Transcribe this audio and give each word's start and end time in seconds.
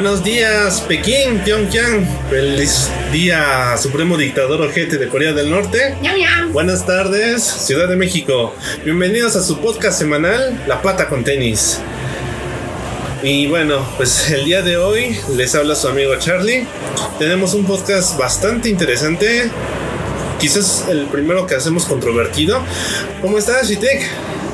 Buenos 0.00 0.24
días, 0.24 0.80
Pekín, 0.88 1.40
Pyongyang. 1.44 2.08
Feliz 2.30 2.88
día, 3.12 3.76
Supremo 3.76 4.16
Dictador 4.16 4.62
Ojete 4.62 4.96
de 4.96 5.08
Corea 5.08 5.34
del 5.34 5.50
Norte. 5.50 5.94
Buenas 6.52 6.86
tardes, 6.86 7.42
Ciudad 7.42 7.86
de 7.86 7.96
México. 7.96 8.54
Bienvenidos 8.82 9.36
a 9.36 9.42
su 9.42 9.60
podcast 9.60 9.98
semanal, 9.98 10.64
La 10.66 10.80
Pata 10.80 11.06
con 11.06 11.22
Tenis. 11.22 11.80
Y 13.22 13.46
bueno, 13.48 13.86
pues 13.98 14.30
el 14.30 14.46
día 14.46 14.62
de 14.62 14.78
hoy 14.78 15.18
les 15.36 15.54
habla 15.54 15.74
su 15.74 15.86
amigo 15.86 16.16
Charlie. 16.18 16.66
Tenemos 17.18 17.52
un 17.52 17.66
podcast 17.66 18.16
bastante 18.16 18.70
interesante. 18.70 19.50
Quizás 20.38 20.86
el 20.88 21.08
primero 21.08 21.46
que 21.46 21.56
hacemos 21.56 21.84
controvertido. 21.84 22.62
¿Cómo 23.20 23.36
estás, 23.36 23.68
Shitek? 23.68 24.08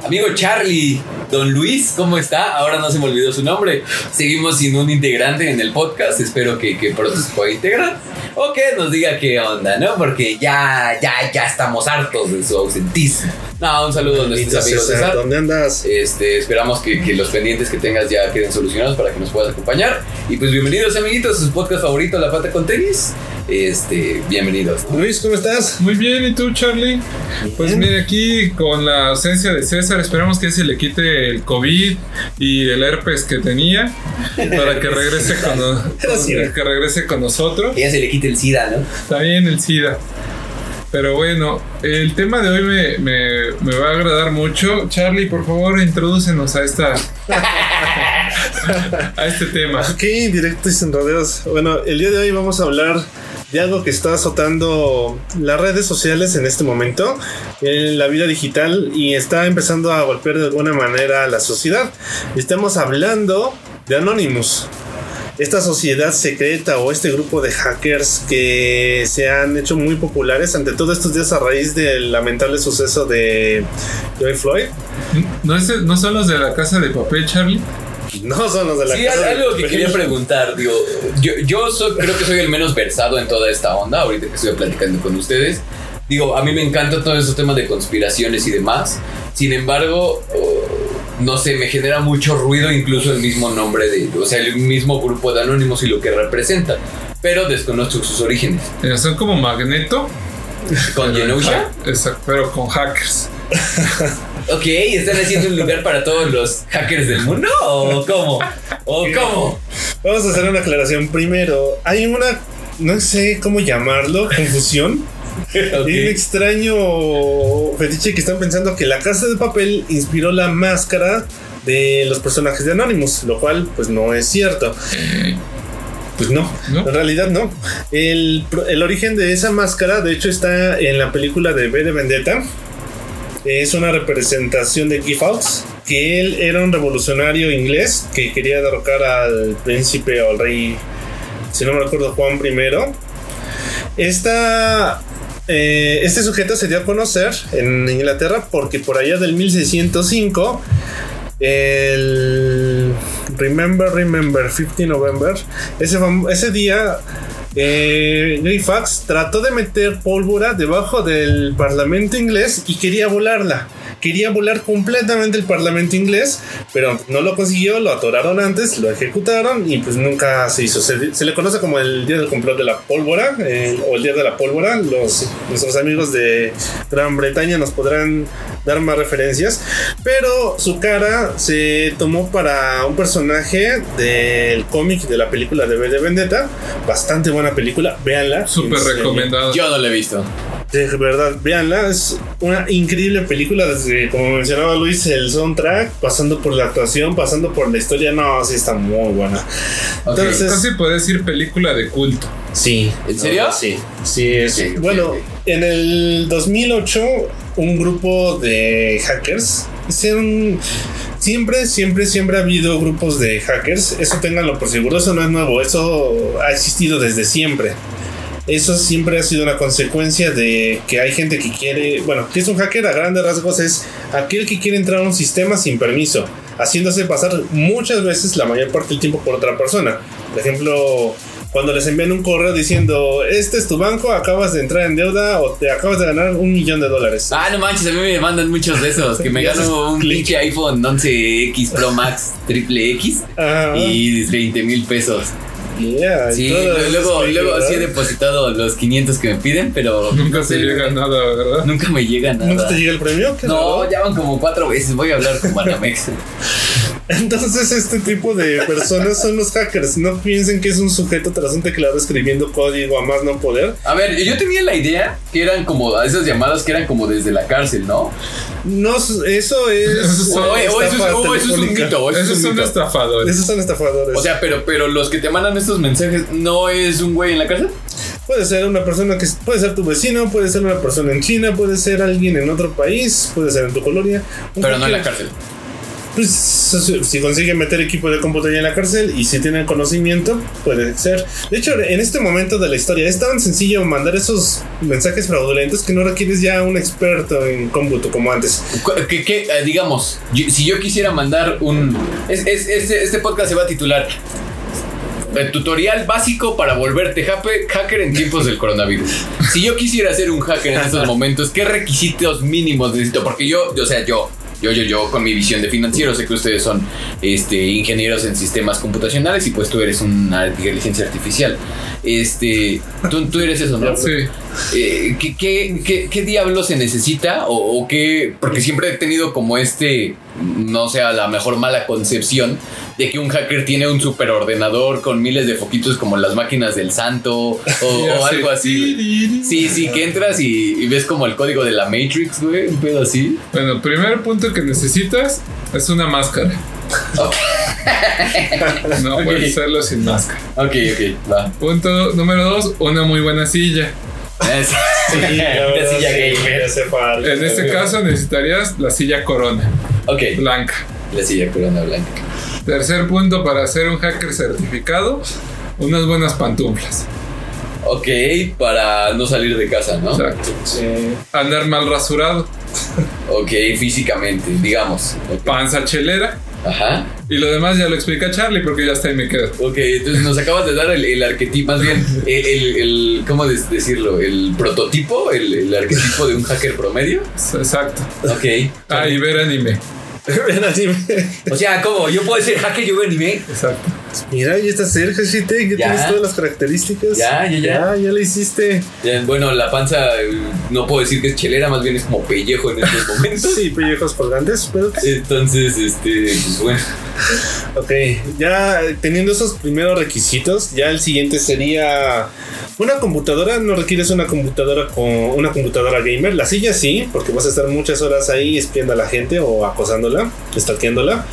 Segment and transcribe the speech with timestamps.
[0.04, 2.56] Amigo Charlie, Don Luis, ¿cómo está?
[2.56, 3.82] Ahora no se me olvidó su nombre.
[4.12, 6.20] Seguimos sin un integrante en el podcast.
[6.20, 7.98] Espero que, que pronto se pueda integrar.
[8.34, 9.94] O que nos diga qué onda, ¿no?
[9.96, 13.32] Porque ya, ya, ya estamos hartos de su ausentismo.
[13.58, 15.86] No, un saludo a nuestros amigos César, ¿Dónde andas?
[15.86, 19.52] Este, esperamos que, que, los pendientes que tengas ya queden solucionados para que nos puedas
[19.52, 20.02] acompañar.
[20.28, 23.14] Y pues bienvenidos, amiguitos, a su podcast favorito, La Pata con Tenis.
[23.48, 24.82] Este, bienvenidos.
[24.92, 25.80] Luis, ¿cómo estás?
[25.80, 27.00] Muy bien, ¿y tú, Charlie?
[27.56, 31.96] Pues mire, aquí con la ausencia de César, esperamos que se le quite el COVID
[32.38, 33.90] y el herpes que tenía
[34.36, 37.74] para que regrese con, con que regrese con nosotros.
[37.74, 38.84] Que ya se le quite el SIDA, ¿no?
[39.02, 39.98] Está bien el SIDA.
[40.96, 44.88] Pero bueno, el tema de hoy me, me, me, va a agradar mucho.
[44.88, 46.94] Charlie, por favor, introdúcenos a esta
[49.14, 49.82] a este tema.
[49.82, 51.42] Ok, directo y sin rodeos.
[51.44, 53.04] Bueno, el día de hoy vamos a hablar
[53.52, 57.18] de algo que está azotando las redes sociales en este momento,
[57.60, 61.92] en la vida digital, y está empezando a golpear de alguna manera a la sociedad.
[62.36, 63.52] Estamos hablando
[63.86, 64.66] de Anonymous
[65.38, 70.72] esta sociedad secreta o este grupo de hackers que se han hecho muy populares ante
[70.72, 73.64] todos estos días a raíz del lamentable suceso de
[74.18, 74.64] George Floyd.
[75.42, 77.60] ¿No, es, ¿No son los de la casa de papel, Charlie?
[78.22, 80.56] No son los de la sí, casa algo de que quería preguntar.
[80.56, 80.72] Digo,
[81.20, 84.34] yo, yo soy, creo que soy el menos versado en toda esta onda, ahorita que
[84.34, 85.60] estoy platicando con ustedes.
[86.08, 89.00] Digo, a mí me encantan todos esos temas de conspiraciones y demás.
[89.34, 90.22] Sin embargo,
[91.20, 95.00] no sé, me genera mucho ruido incluso el mismo nombre de, o sea, el mismo
[95.00, 96.76] grupo de anónimos y lo que representa,
[97.22, 98.62] pero desconozco sus orígenes.
[98.82, 100.08] Eh, son como Magneto.
[100.94, 101.70] ¿Con Genosha?
[101.86, 103.28] Exacto, pero con hackers.
[104.52, 107.48] ok, ¿están haciendo un lugar para todos los hackers del mundo?
[107.62, 108.40] ¿O cómo?
[108.84, 109.60] ¿O cómo?
[110.02, 111.78] Vamos a hacer una aclaración primero.
[111.84, 112.40] Hay una,
[112.78, 115.04] no sé cómo llamarlo, confusión.
[115.48, 115.70] Okay.
[115.72, 116.74] Hay un extraño
[117.78, 121.26] fetiche que están pensando que la casa de papel inspiró la máscara
[121.64, 124.74] de los personajes de Anonymous, lo cual pues no es cierto.
[126.16, 126.88] Pues no, ¿No?
[126.88, 127.50] en realidad no.
[127.92, 131.92] El, el, origen de esa máscara, de hecho, está en la película de B de
[131.92, 132.42] Vendetta.
[133.44, 139.56] Es una representación de Fawkes, que él era un revolucionario inglés que quería derrocar al
[139.64, 140.76] príncipe o al rey,
[141.52, 142.92] si no me recuerdo, Juan I.
[143.96, 145.02] Esta
[145.48, 150.60] eh, este sujeto se dio a conocer en Inglaterra porque por allá del 1605,
[151.40, 152.92] el
[153.36, 155.34] Remember, Remember, 15 November,
[155.78, 155.98] ese,
[156.30, 156.98] ese día,
[157.56, 163.66] eh, Fawkes trató de meter pólvora debajo del parlamento inglés y quería volarla
[164.00, 166.40] quería volar completamente el parlamento inglés,
[166.72, 170.80] pero no lo consiguió, lo atoraron antes, lo ejecutaron y pues nunca se hizo.
[170.80, 174.02] Se, se le conoce como el día del complot de la pólvora eh, o el
[174.02, 174.76] día de la pólvora.
[174.76, 176.52] Los, nuestros amigos de
[176.90, 178.26] Gran Bretaña nos podrán
[178.64, 179.62] dar más referencias,
[180.02, 185.88] pero su cara se tomó para un personaje del cómic de la película de B
[185.88, 186.48] de Vendetta,
[186.86, 188.46] bastante buena película, véanla.
[188.46, 189.52] Súper recomendada.
[189.52, 190.24] Yo no la he visto.
[190.72, 196.54] De verdad, véanla, es una increíble película desde, como mencionaba Luis, el soundtrack, pasando por
[196.54, 199.44] la actuación, pasando por la historia, no, sí está muy buena.
[200.04, 200.24] Okay.
[200.24, 202.26] Entonces, casi puede decir película de culto.
[202.52, 202.90] Sí.
[203.06, 203.44] ¿En serio?
[203.44, 204.54] No, sí, sí, es.
[204.54, 205.22] Okay, bueno, okay.
[205.46, 207.00] en el 2008,
[207.56, 213.96] un grupo de hackers siempre, siempre, siempre ha habido grupos de hackers.
[213.98, 217.72] Eso ténganlo por seguro, eso no es nuevo, eso ha existido desde siempre.
[218.46, 222.46] Eso siempre ha sido una consecuencia de que hay gente que quiere, bueno, que es
[222.46, 226.26] un hacker a grandes rasgos, es aquel que quiere entrar a un sistema sin permiso,
[226.56, 229.98] haciéndose pasar muchas veces, la mayor parte del tiempo, por otra persona.
[230.32, 231.16] Por ejemplo,
[231.56, 235.40] cuando les envían un correo diciendo, este es tu banco, acabas de entrar en deuda
[235.40, 237.30] o te acabas de ganar un millón de dólares.
[237.32, 240.36] Ah, no manches, a mí me mandan muchos de esos, que me gano un pinche
[240.36, 243.74] iPhone 11X Pro Max triple X Ajá.
[243.74, 245.28] y 20 mil pesos.
[245.80, 246.50] Yeah, sí,
[246.90, 251.34] luego, luego sí he depositado los 500 que me piden, pero nunca te llega nada,
[251.36, 251.64] ¿verdad?
[251.64, 252.50] Nunca me llega nada.
[252.50, 253.34] ¿Nunca te llega el premio?
[253.44, 254.94] No, ya van como cuatro veces.
[254.94, 256.08] Voy a hablar con Banamex.
[257.08, 259.96] Entonces, este tipo de personas son los hackers.
[259.96, 263.76] No piensen que es un sujeto tras un teclado escribiendo código a más no poder.
[263.84, 267.30] A ver, yo tenía la idea que eran como esas llamadas que eran como desde
[267.30, 268.10] la cárcel, ¿no?
[268.64, 269.52] No, eso es.
[269.52, 272.04] O, o eso, es, estafa o eso es un mito.
[272.04, 272.64] o eso es Esos un son mito.
[272.66, 273.34] estafadores.
[273.34, 274.18] Esos son estafadores.
[274.18, 277.38] O sea, pero, pero los que te mandan estos mensajes no es un güey en
[277.38, 277.68] la cárcel.
[278.26, 281.54] puede ser una persona que puede ser tu vecino, puede ser una persona en China,
[281.54, 284.22] puede ser alguien en otro país, puede ser en tu colonia.
[284.54, 285.28] Pero no en la cárcel.
[286.16, 286.30] Pues
[287.02, 291.24] si consiguen meter equipo de computadora en la cárcel y si tienen conocimiento, puede ser.
[291.50, 295.82] De hecho, en este momento de la historia es tan sencillo mandar esos mensajes fraudulentos
[295.82, 298.62] que no requieres ya un experto en cómputo como antes.
[299.08, 301.96] Que, eh, digamos, si yo quisiera mandar un.
[302.28, 304.08] es- es- este, podcast se va a titular
[305.36, 309.26] el tutorial básico para volverte hacker en tiempos del coronavirus.
[309.52, 313.22] Si yo quisiera ser un hacker en estos momentos, ¿qué requisitos mínimos necesito?
[313.22, 314.30] Porque yo, o sea, yo,
[314.62, 316.82] yo, yo, yo, con mi visión de financiero, sé que ustedes son
[317.20, 321.56] este, ingenieros en sistemas computacionales y pues tú eres una inteligencia artificial.
[322.02, 322.80] Este,
[323.10, 323.96] tú, tú eres eso, ¿no?
[323.96, 324.10] Sí.
[324.74, 327.46] Eh, ¿qué, qué, qué, qué diablo se necesita?
[327.46, 328.34] O, o qué?
[328.40, 332.58] Porque siempre he tenido como este, no sea la mejor mala concepción
[332.98, 336.92] de que un hacker tiene un superordenador con miles de foquitos como las máquinas del
[336.92, 339.42] santo o, o algo así.
[339.44, 342.76] Sí, sí, que entras y, y ves como el código de la Matrix, güey, un
[342.76, 343.38] pedo así.
[343.52, 345.40] Bueno, el primer punto que necesitas
[345.74, 346.52] es una máscara.
[347.18, 347.34] Ok.
[349.02, 350.38] No puedes hacerlo sin máscara.
[350.56, 351.50] Ok, ok, va.
[351.60, 353.90] Punto número dos, una muy buena silla.
[354.58, 355.26] Es- Sí, la
[355.90, 357.28] silla sí, gamer.
[357.38, 359.70] En este caso necesitarías la silla corona,
[360.06, 360.74] Ok, blanca.
[361.14, 362.22] la silla corona blanca.
[362.64, 365.22] Tercer punto para ser un hacker certificado,
[365.78, 367.06] unas buenas pantuflas.
[367.84, 368.08] Ok,
[368.58, 370.10] para no salir de casa, ¿no?
[370.12, 370.48] Exacto.
[370.64, 371.14] Sí.
[371.32, 372.48] Andar mal rasurado,
[373.28, 375.16] Ok, físicamente, digamos.
[375.44, 376.38] Panza chelera.
[376.64, 377.06] Ajá.
[377.28, 379.50] Y lo demás ya lo explica Charlie porque ya está ahí me quedo.
[379.60, 383.46] Ok, entonces nos acabas de dar el, el arquetipo, más bien, el, el, el- ¿cómo
[383.46, 384.20] decirlo?
[384.20, 387.22] El prototipo, el, el arquetipo de un hacker promedio.
[387.54, 388.02] Exacto.
[388.24, 388.44] Ok.
[388.88, 389.78] Ah, y ver anime.
[390.48, 390.86] Ven así.
[391.50, 392.08] O sea, ¿cómo?
[392.08, 392.84] ¿Yo puedo ser hacker?
[392.84, 393.34] ¿Yo veo anime?
[393.48, 393.88] Exacto.
[394.30, 395.86] Mira, ya estás cerca, Shite, ya Ya.
[395.88, 397.16] tienes todas las características.
[397.18, 397.96] Ya, ya, ya.
[397.96, 398.82] Ya, ya hiciste.
[399.04, 400.30] Ya, Bueno, la panza, eh,
[400.70, 403.54] no puedo decir que es chelera, más bien es como pellejo en estos momentos.
[403.56, 406.78] Sí, pellejos colgantes, pero Entonces, este, pues bueno.
[407.76, 407.90] Ok,
[408.38, 412.28] ya teniendo esos primeros requisitos, ya el siguiente sería
[412.78, 413.58] una computadora.
[413.58, 416.34] No requieres una computadora con una computadora gamer.
[416.34, 419.64] La silla sí, porque vas a estar muchas horas ahí espiando a la gente o
[419.64, 421.24] acosándola, stalkeándola.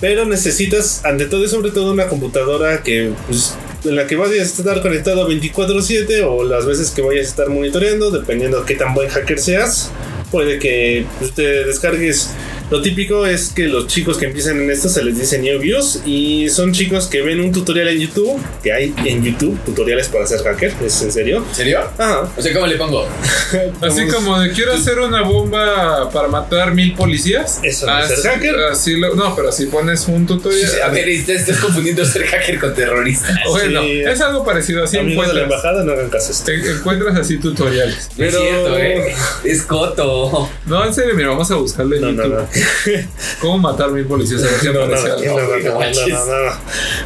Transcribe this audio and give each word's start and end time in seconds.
Pero 0.00 0.26
necesitas, 0.26 1.04
ante 1.04 1.26
todo 1.26 1.44
y 1.44 1.48
sobre 1.48 1.70
todo, 1.70 1.92
una 1.92 2.06
computadora 2.06 2.82
que 2.82 3.12
pues, 3.26 3.54
en 3.84 3.96
la 3.96 4.06
que 4.06 4.16
vayas 4.16 4.58
a 4.58 4.62
estar 4.62 4.82
conectado 4.82 5.26
24/7 5.28 6.22
o 6.22 6.44
las 6.44 6.66
veces 6.66 6.90
que 6.90 7.02
vayas 7.02 7.26
a 7.26 7.30
estar 7.30 7.48
monitoreando, 7.48 8.10
dependiendo 8.10 8.60
de 8.60 8.66
qué 8.66 8.74
tan 8.74 8.94
buen 8.94 9.08
hacker 9.08 9.38
seas. 9.38 9.90
Puede 10.30 10.58
que 10.58 11.06
pues, 11.18 11.32
te 11.32 11.64
descargues. 11.64 12.30
Lo 12.70 12.82
típico 12.82 13.26
es 13.26 13.50
que 13.54 13.66
los 13.68 13.86
chicos 13.86 14.18
que 14.18 14.26
empiezan 14.26 14.60
en 14.60 14.70
esto 14.70 14.88
se 14.88 15.04
les 15.04 15.18
dice 15.18 15.38
newbies 15.38 16.02
y 16.04 16.48
son 16.48 16.72
chicos 16.72 17.06
que 17.06 17.22
ven 17.22 17.40
un 17.40 17.52
tutorial 17.52 17.88
en 17.88 18.00
YouTube, 18.00 18.40
que 18.62 18.72
hay 18.72 18.92
en 19.04 19.22
YouTube 19.22 19.56
tutoriales 19.64 20.08
para 20.08 20.26
ser 20.26 20.40
hacker, 20.42 20.72
es 20.84 21.00
en 21.02 21.12
serio. 21.12 21.44
¿En 21.48 21.54
serio? 21.54 21.80
Ajá. 21.96 22.28
O 22.36 22.42
sea, 22.42 22.52
¿cómo 22.52 22.66
le 22.66 22.76
pongo? 22.76 23.06
Así 23.82 24.06
como 24.08 24.40
de 24.40 24.50
quiero 24.52 24.72
hacer 24.72 24.98
una 24.98 25.22
bomba 25.22 26.10
para 26.10 26.26
matar 26.28 26.74
mil 26.74 26.94
policías. 26.94 27.60
Eso 27.62 27.86
no 27.86 27.98
es 28.00 28.08
ser 28.08 28.18
Así- 28.18 28.28
hacker. 28.28 28.56
así 28.72 28.96
lo- 28.96 29.14
no, 29.14 29.36
pero 29.36 29.52
si 29.52 29.66
pones 29.66 30.06
un 30.08 30.26
tutorial. 30.26 30.70
A 30.84 30.88
ver, 30.88 31.08
estás, 31.08 31.36
estás 31.42 31.58
confundiendo 31.58 32.04
ser 32.04 32.24
hacker 32.26 32.58
con 32.58 32.74
terrorista. 32.74 33.28
Bueno, 33.48 33.82
Sí. 33.82 34.00
es 34.00 34.20
algo 34.20 34.44
parecido. 34.44 34.82
Así 34.84 34.98
Amigos 34.98 35.28
de 35.28 35.34
la 35.34 35.42
encuentras, 35.42 35.64
embajada 35.64 35.84
no 35.84 35.92
hagan 35.92 36.10
caso 36.10 36.32
te- 36.44 36.70
encuentras 36.72 37.16
así 37.16 37.38
tutoriales. 37.38 38.08
Es 38.18 38.34
cierto, 38.36 38.76
¿eh? 38.78 39.14
Es 39.44 39.62
coto. 39.62 40.50
No, 40.66 40.84
en 40.84 40.92
serio, 40.92 41.14
mira, 41.14 41.28
vamos 41.28 41.50
a 41.50 41.54
buscarle 41.56 41.96
en 41.96 42.02
No, 42.02 42.12
no, 42.12 42.28
no. 42.28 42.48
¿Cómo 43.40 43.58
matar 43.58 43.90
mil 43.90 44.04
policías? 44.04 44.42
A 44.42 44.46
ver 44.46 44.60
si 44.60 44.66
No, 44.66 44.86
no, 44.86 46.26
no. 46.26 46.52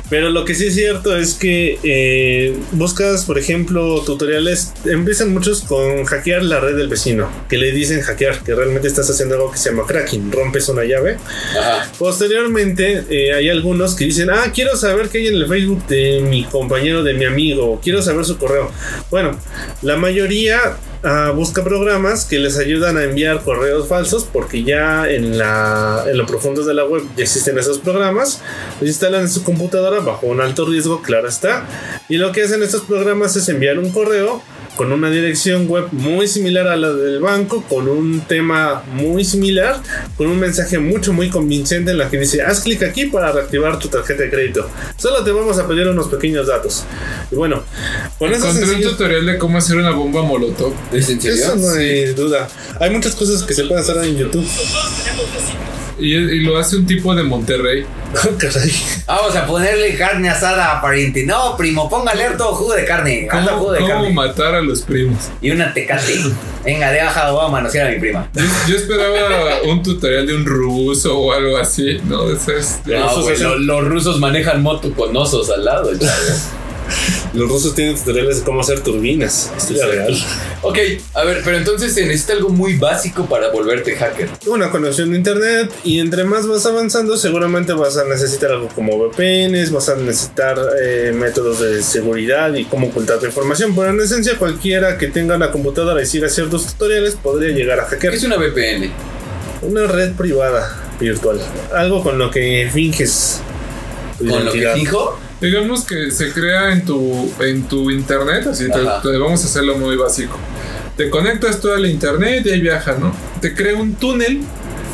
Pero 0.08 0.30
lo 0.30 0.44
que 0.44 0.54
sí 0.54 0.66
es 0.66 0.74
cierto 0.74 1.16
es 1.16 1.34
que 1.34 1.78
eh, 1.82 2.56
buscas, 2.72 3.24
por 3.24 3.38
ejemplo, 3.38 4.02
tutoriales. 4.02 4.72
Empiezan 4.84 5.32
muchos 5.32 5.62
con 5.62 6.04
hackear 6.04 6.42
la 6.42 6.60
red 6.60 6.76
del 6.76 6.88
vecino. 6.88 7.30
Que 7.48 7.58
le 7.58 7.72
dicen 7.72 8.00
hackear, 8.00 8.40
que 8.40 8.54
realmente 8.54 8.88
estás 8.88 9.08
haciendo 9.10 9.36
algo 9.36 9.52
que 9.52 9.58
se 9.58 9.70
llama 9.70 9.84
cracking. 9.86 10.32
Rompes 10.32 10.68
una 10.68 10.84
llave. 10.84 11.16
Ajá. 11.58 11.90
Posteriormente, 11.98 13.04
eh, 13.08 13.32
hay 13.32 13.48
algunos 13.48 13.94
que 13.94 14.04
dicen: 14.04 14.30
Ah, 14.30 14.50
quiero 14.54 14.76
saber 14.76 15.08
qué 15.08 15.18
hay 15.18 15.28
en 15.28 15.34
el 15.34 15.48
Facebook 15.48 15.86
de 15.86 16.20
mi 16.20 16.44
compañero, 16.44 17.02
de 17.02 17.14
mi 17.14 17.24
amigo. 17.24 17.80
Quiero 17.82 18.02
saber 18.02 18.24
su 18.24 18.38
correo. 18.38 18.70
Bueno, 19.10 19.38
la 19.82 19.96
mayoría 19.96 20.76
ah, 21.02 21.32
busca 21.34 21.64
programas 21.64 22.24
que 22.24 22.38
les 22.38 22.58
ayudan 22.58 22.96
a 22.96 23.04
enviar 23.04 23.42
correos 23.42 23.88
falsos 23.88 24.24
porque 24.24 24.62
ya 24.64 25.08
en, 25.10 25.38
la, 25.38 26.04
en 26.06 26.16
lo 26.18 26.26
profundo 26.26 26.64
de 26.64 26.74
la 26.74 26.84
web 26.84 27.02
ya 27.16 27.24
existen 27.24 27.58
esos 27.58 27.78
programas. 27.78 28.40
Los 28.80 28.88
instalan 28.88 29.22
en 29.22 29.28
su 29.28 29.42
computadora 29.42 30.00
bajo 30.00 30.26
un 30.26 30.40
alto 30.40 30.66
riesgo, 30.66 31.02
claro 31.02 31.28
está. 31.28 31.66
Y 32.08 32.16
lo 32.16 32.32
que 32.32 32.42
hacen 32.42 32.62
estos 32.62 32.82
programas 32.82 33.36
es 33.36 33.48
enviar 33.48 33.78
un 33.78 33.90
correo 33.90 34.42
con 34.76 34.92
una 34.92 35.10
dirección 35.10 35.68
web 35.68 35.88
muy 35.92 36.26
similar 36.26 36.66
a 36.68 36.76
la 36.76 36.92
del 36.92 37.20
banco, 37.20 37.62
con 37.68 37.88
un 37.88 38.20
tema 38.22 38.82
muy 38.94 39.24
similar, 39.24 39.80
con 40.16 40.28
un 40.28 40.38
mensaje 40.38 40.78
mucho 40.78 41.12
muy 41.12 41.28
convincente 41.28 41.90
en 41.90 41.98
la 41.98 42.08
que 42.08 42.18
dice, 42.18 42.42
haz 42.42 42.60
clic 42.60 42.82
aquí 42.82 43.06
para 43.06 43.32
reactivar 43.32 43.78
tu 43.78 43.88
tarjeta 43.88 44.22
de 44.22 44.30
crédito. 44.30 44.68
Solo 44.96 45.22
te 45.24 45.32
vamos 45.32 45.58
a 45.58 45.66
pedir 45.66 45.88
unos 45.88 46.08
pequeños 46.08 46.46
datos. 46.46 46.84
Y 47.30 47.34
bueno, 47.34 47.62
con 48.18 48.32
eso 48.32 48.48
Encontré 48.48 48.74
un 48.76 48.82
tutorial 48.82 49.26
de 49.26 49.38
cómo 49.38 49.58
hacer 49.58 49.76
una 49.76 49.90
bomba 49.90 50.22
molotov. 50.22 50.72
¿Es 50.92 51.08
en 51.08 51.20
serio? 51.20 51.44
eso 51.44 51.56
no 51.56 51.70
hay 51.70 52.06
duda. 52.14 52.48
Hay 52.80 52.90
muchas 52.90 53.14
cosas 53.14 53.42
que 53.42 53.54
se 53.54 53.64
pueden 53.64 53.82
hacer 53.82 53.96
en 54.04 54.16
YouTube. 54.16 54.46
Y, 56.00 56.14
y 56.14 56.40
lo 56.40 56.58
hace 56.58 56.76
un 56.76 56.86
tipo 56.86 57.14
de 57.14 57.22
Monterrey. 57.22 57.84
Vamos 59.06 59.36
a 59.36 59.46
ponerle 59.46 59.94
carne 59.96 60.28
asada, 60.28 60.80
pariente. 60.80 61.24
No, 61.24 61.56
primo, 61.56 61.88
póngale 61.88 62.24
harto 62.24 62.46
jugo 62.54 62.74
de 62.74 62.84
carne. 62.84 63.28
Harto 63.30 63.50
¿Cómo, 63.50 63.58
jugo 63.60 63.72
de 63.72 63.78
cómo 63.80 63.90
carne. 63.92 64.12
matar 64.12 64.54
a 64.56 64.60
los 64.62 64.82
primos? 64.82 65.28
Y 65.40 65.50
una 65.50 65.72
tecate. 65.72 66.14
Venga, 66.64 66.90
deja, 66.90 67.30
voy 67.30 67.44
a 67.44 67.48
manosear 67.48 67.88
a 67.88 67.90
mi 67.90 67.98
prima. 68.00 68.28
Yo, 68.34 68.42
yo 68.68 68.76
esperaba 68.76 69.62
un 69.68 69.82
tutorial 69.82 70.26
de 70.26 70.34
un 70.34 70.44
ruso 70.44 71.18
o 71.18 71.32
algo 71.32 71.56
así. 71.56 71.98
No, 72.04 72.30
eso 72.30 72.52
es. 72.52 72.80
No, 72.86 73.16
rusos 73.16 73.60
los 73.60 73.84
rusos 73.86 74.18
manejan 74.18 74.62
moto 74.62 74.92
con 74.92 75.16
osos 75.16 75.50
al 75.50 75.64
lado, 75.64 75.90
chavo. 75.98 76.12
Los 77.32 77.48
rusos 77.48 77.74
tienen 77.74 77.96
tutoriales 77.96 78.38
de 78.38 78.44
cómo 78.44 78.60
hacer 78.60 78.80
turbinas. 78.80 79.50
Historia 79.56 79.86
real. 79.86 80.16
Ok, 80.62 80.78
a 81.14 81.24
ver, 81.24 81.42
pero 81.44 81.56
entonces 81.56 81.94
se 81.94 82.04
necesita 82.04 82.32
algo 82.34 82.50
muy 82.50 82.76
básico 82.76 83.26
para 83.26 83.50
volverte 83.50 83.94
hacker. 83.96 84.28
Una 84.46 84.70
conexión 84.70 85.10
de 85.10 85.16
internet 85.16 85.72
y 85.84 86.00
entre 86.00 86.24
más 86.24 86.46
vas 86.46 86.66
avanzando 86.66 87.16
seguramente 87.16 87.72
vas 87.72 87.96
a 87.96 88.04
necesitar 88.04 88.50
algo 88.50 88.68
como 88.68 88.98
VPNs, 88.98 89.70
vas 89.70 89.88
a 89.88 89.96
necesitar 89.96 90.58
eh, 90.82 91.12
métodos 91.14 91.60
de 91.60 91.82
seguridad 91.82 92.52
y 92.54 92.64
cómo 92.64 92.88
ocultar 92.88 93.18
tu 93.18 93.26
información. 93.26 93.74
Pero 93.74 93.90
en 93.90 94.00
esencia 94.00 94.36
cualquiera 94.36 94.98
que 94.98 95.08
tenga 95.08 95.36
una 95.36 95.50
computadora 95.50 96.02
y 96.02 96.06
siga 96.06 96.28
ciertos 96.28 96.66
tutoriales 96.66 97.14
podría 97.14 97.54
llegar 97.54 97.80
a 97.80 97.84
hackear. 97.84 98.12
¿Qué 98.12 98.18
es 98.18 98.24
una 98.24 98.36
VPN? 98.36 98.90
Una 99.62 99.86
red 99.86 100.12
privada 100.12 100.76
virtual. 100.98 101.40
Algo 101.74 102.02
con 102.02 102.18
lo 102.18 102.30
que 102.30 102.68
finges. 102.72 103.40
¿Con 104.18 104.44
lo 104.44 104.52
que 104.52 104.68
fijo? 104.74 105.18
Digamos 105.40 105.84
que 105.84 106.10
se 106.10 106.32
crea 106.32 106.72
en 106.72 106.84
tu, 106.84 107.32
en 107.40 107.62
tu 107.62 107.90
internet, 107.90 108.46
así 108.46 108.66
te, 108.68 109.18
vamos 109.18 109.42
a 109.42 109.46
hacerlo 109.46 109.78
muy 109.78 109.96
básico. 109.96 110.38
Te 110.96 111.08
conectas 111.08 111.60
tú 111.60 111.70
al 111.70 111.86
internet 111.86 112.44
y 112.44 112.50
ahí 112.50 112.60
viaja, 112.60 112.96
¿no? 113.00 113.14
Te 113.40 113.54
crea 113.54 113.76
un 113.76 113.94
túnel 113.94 114.42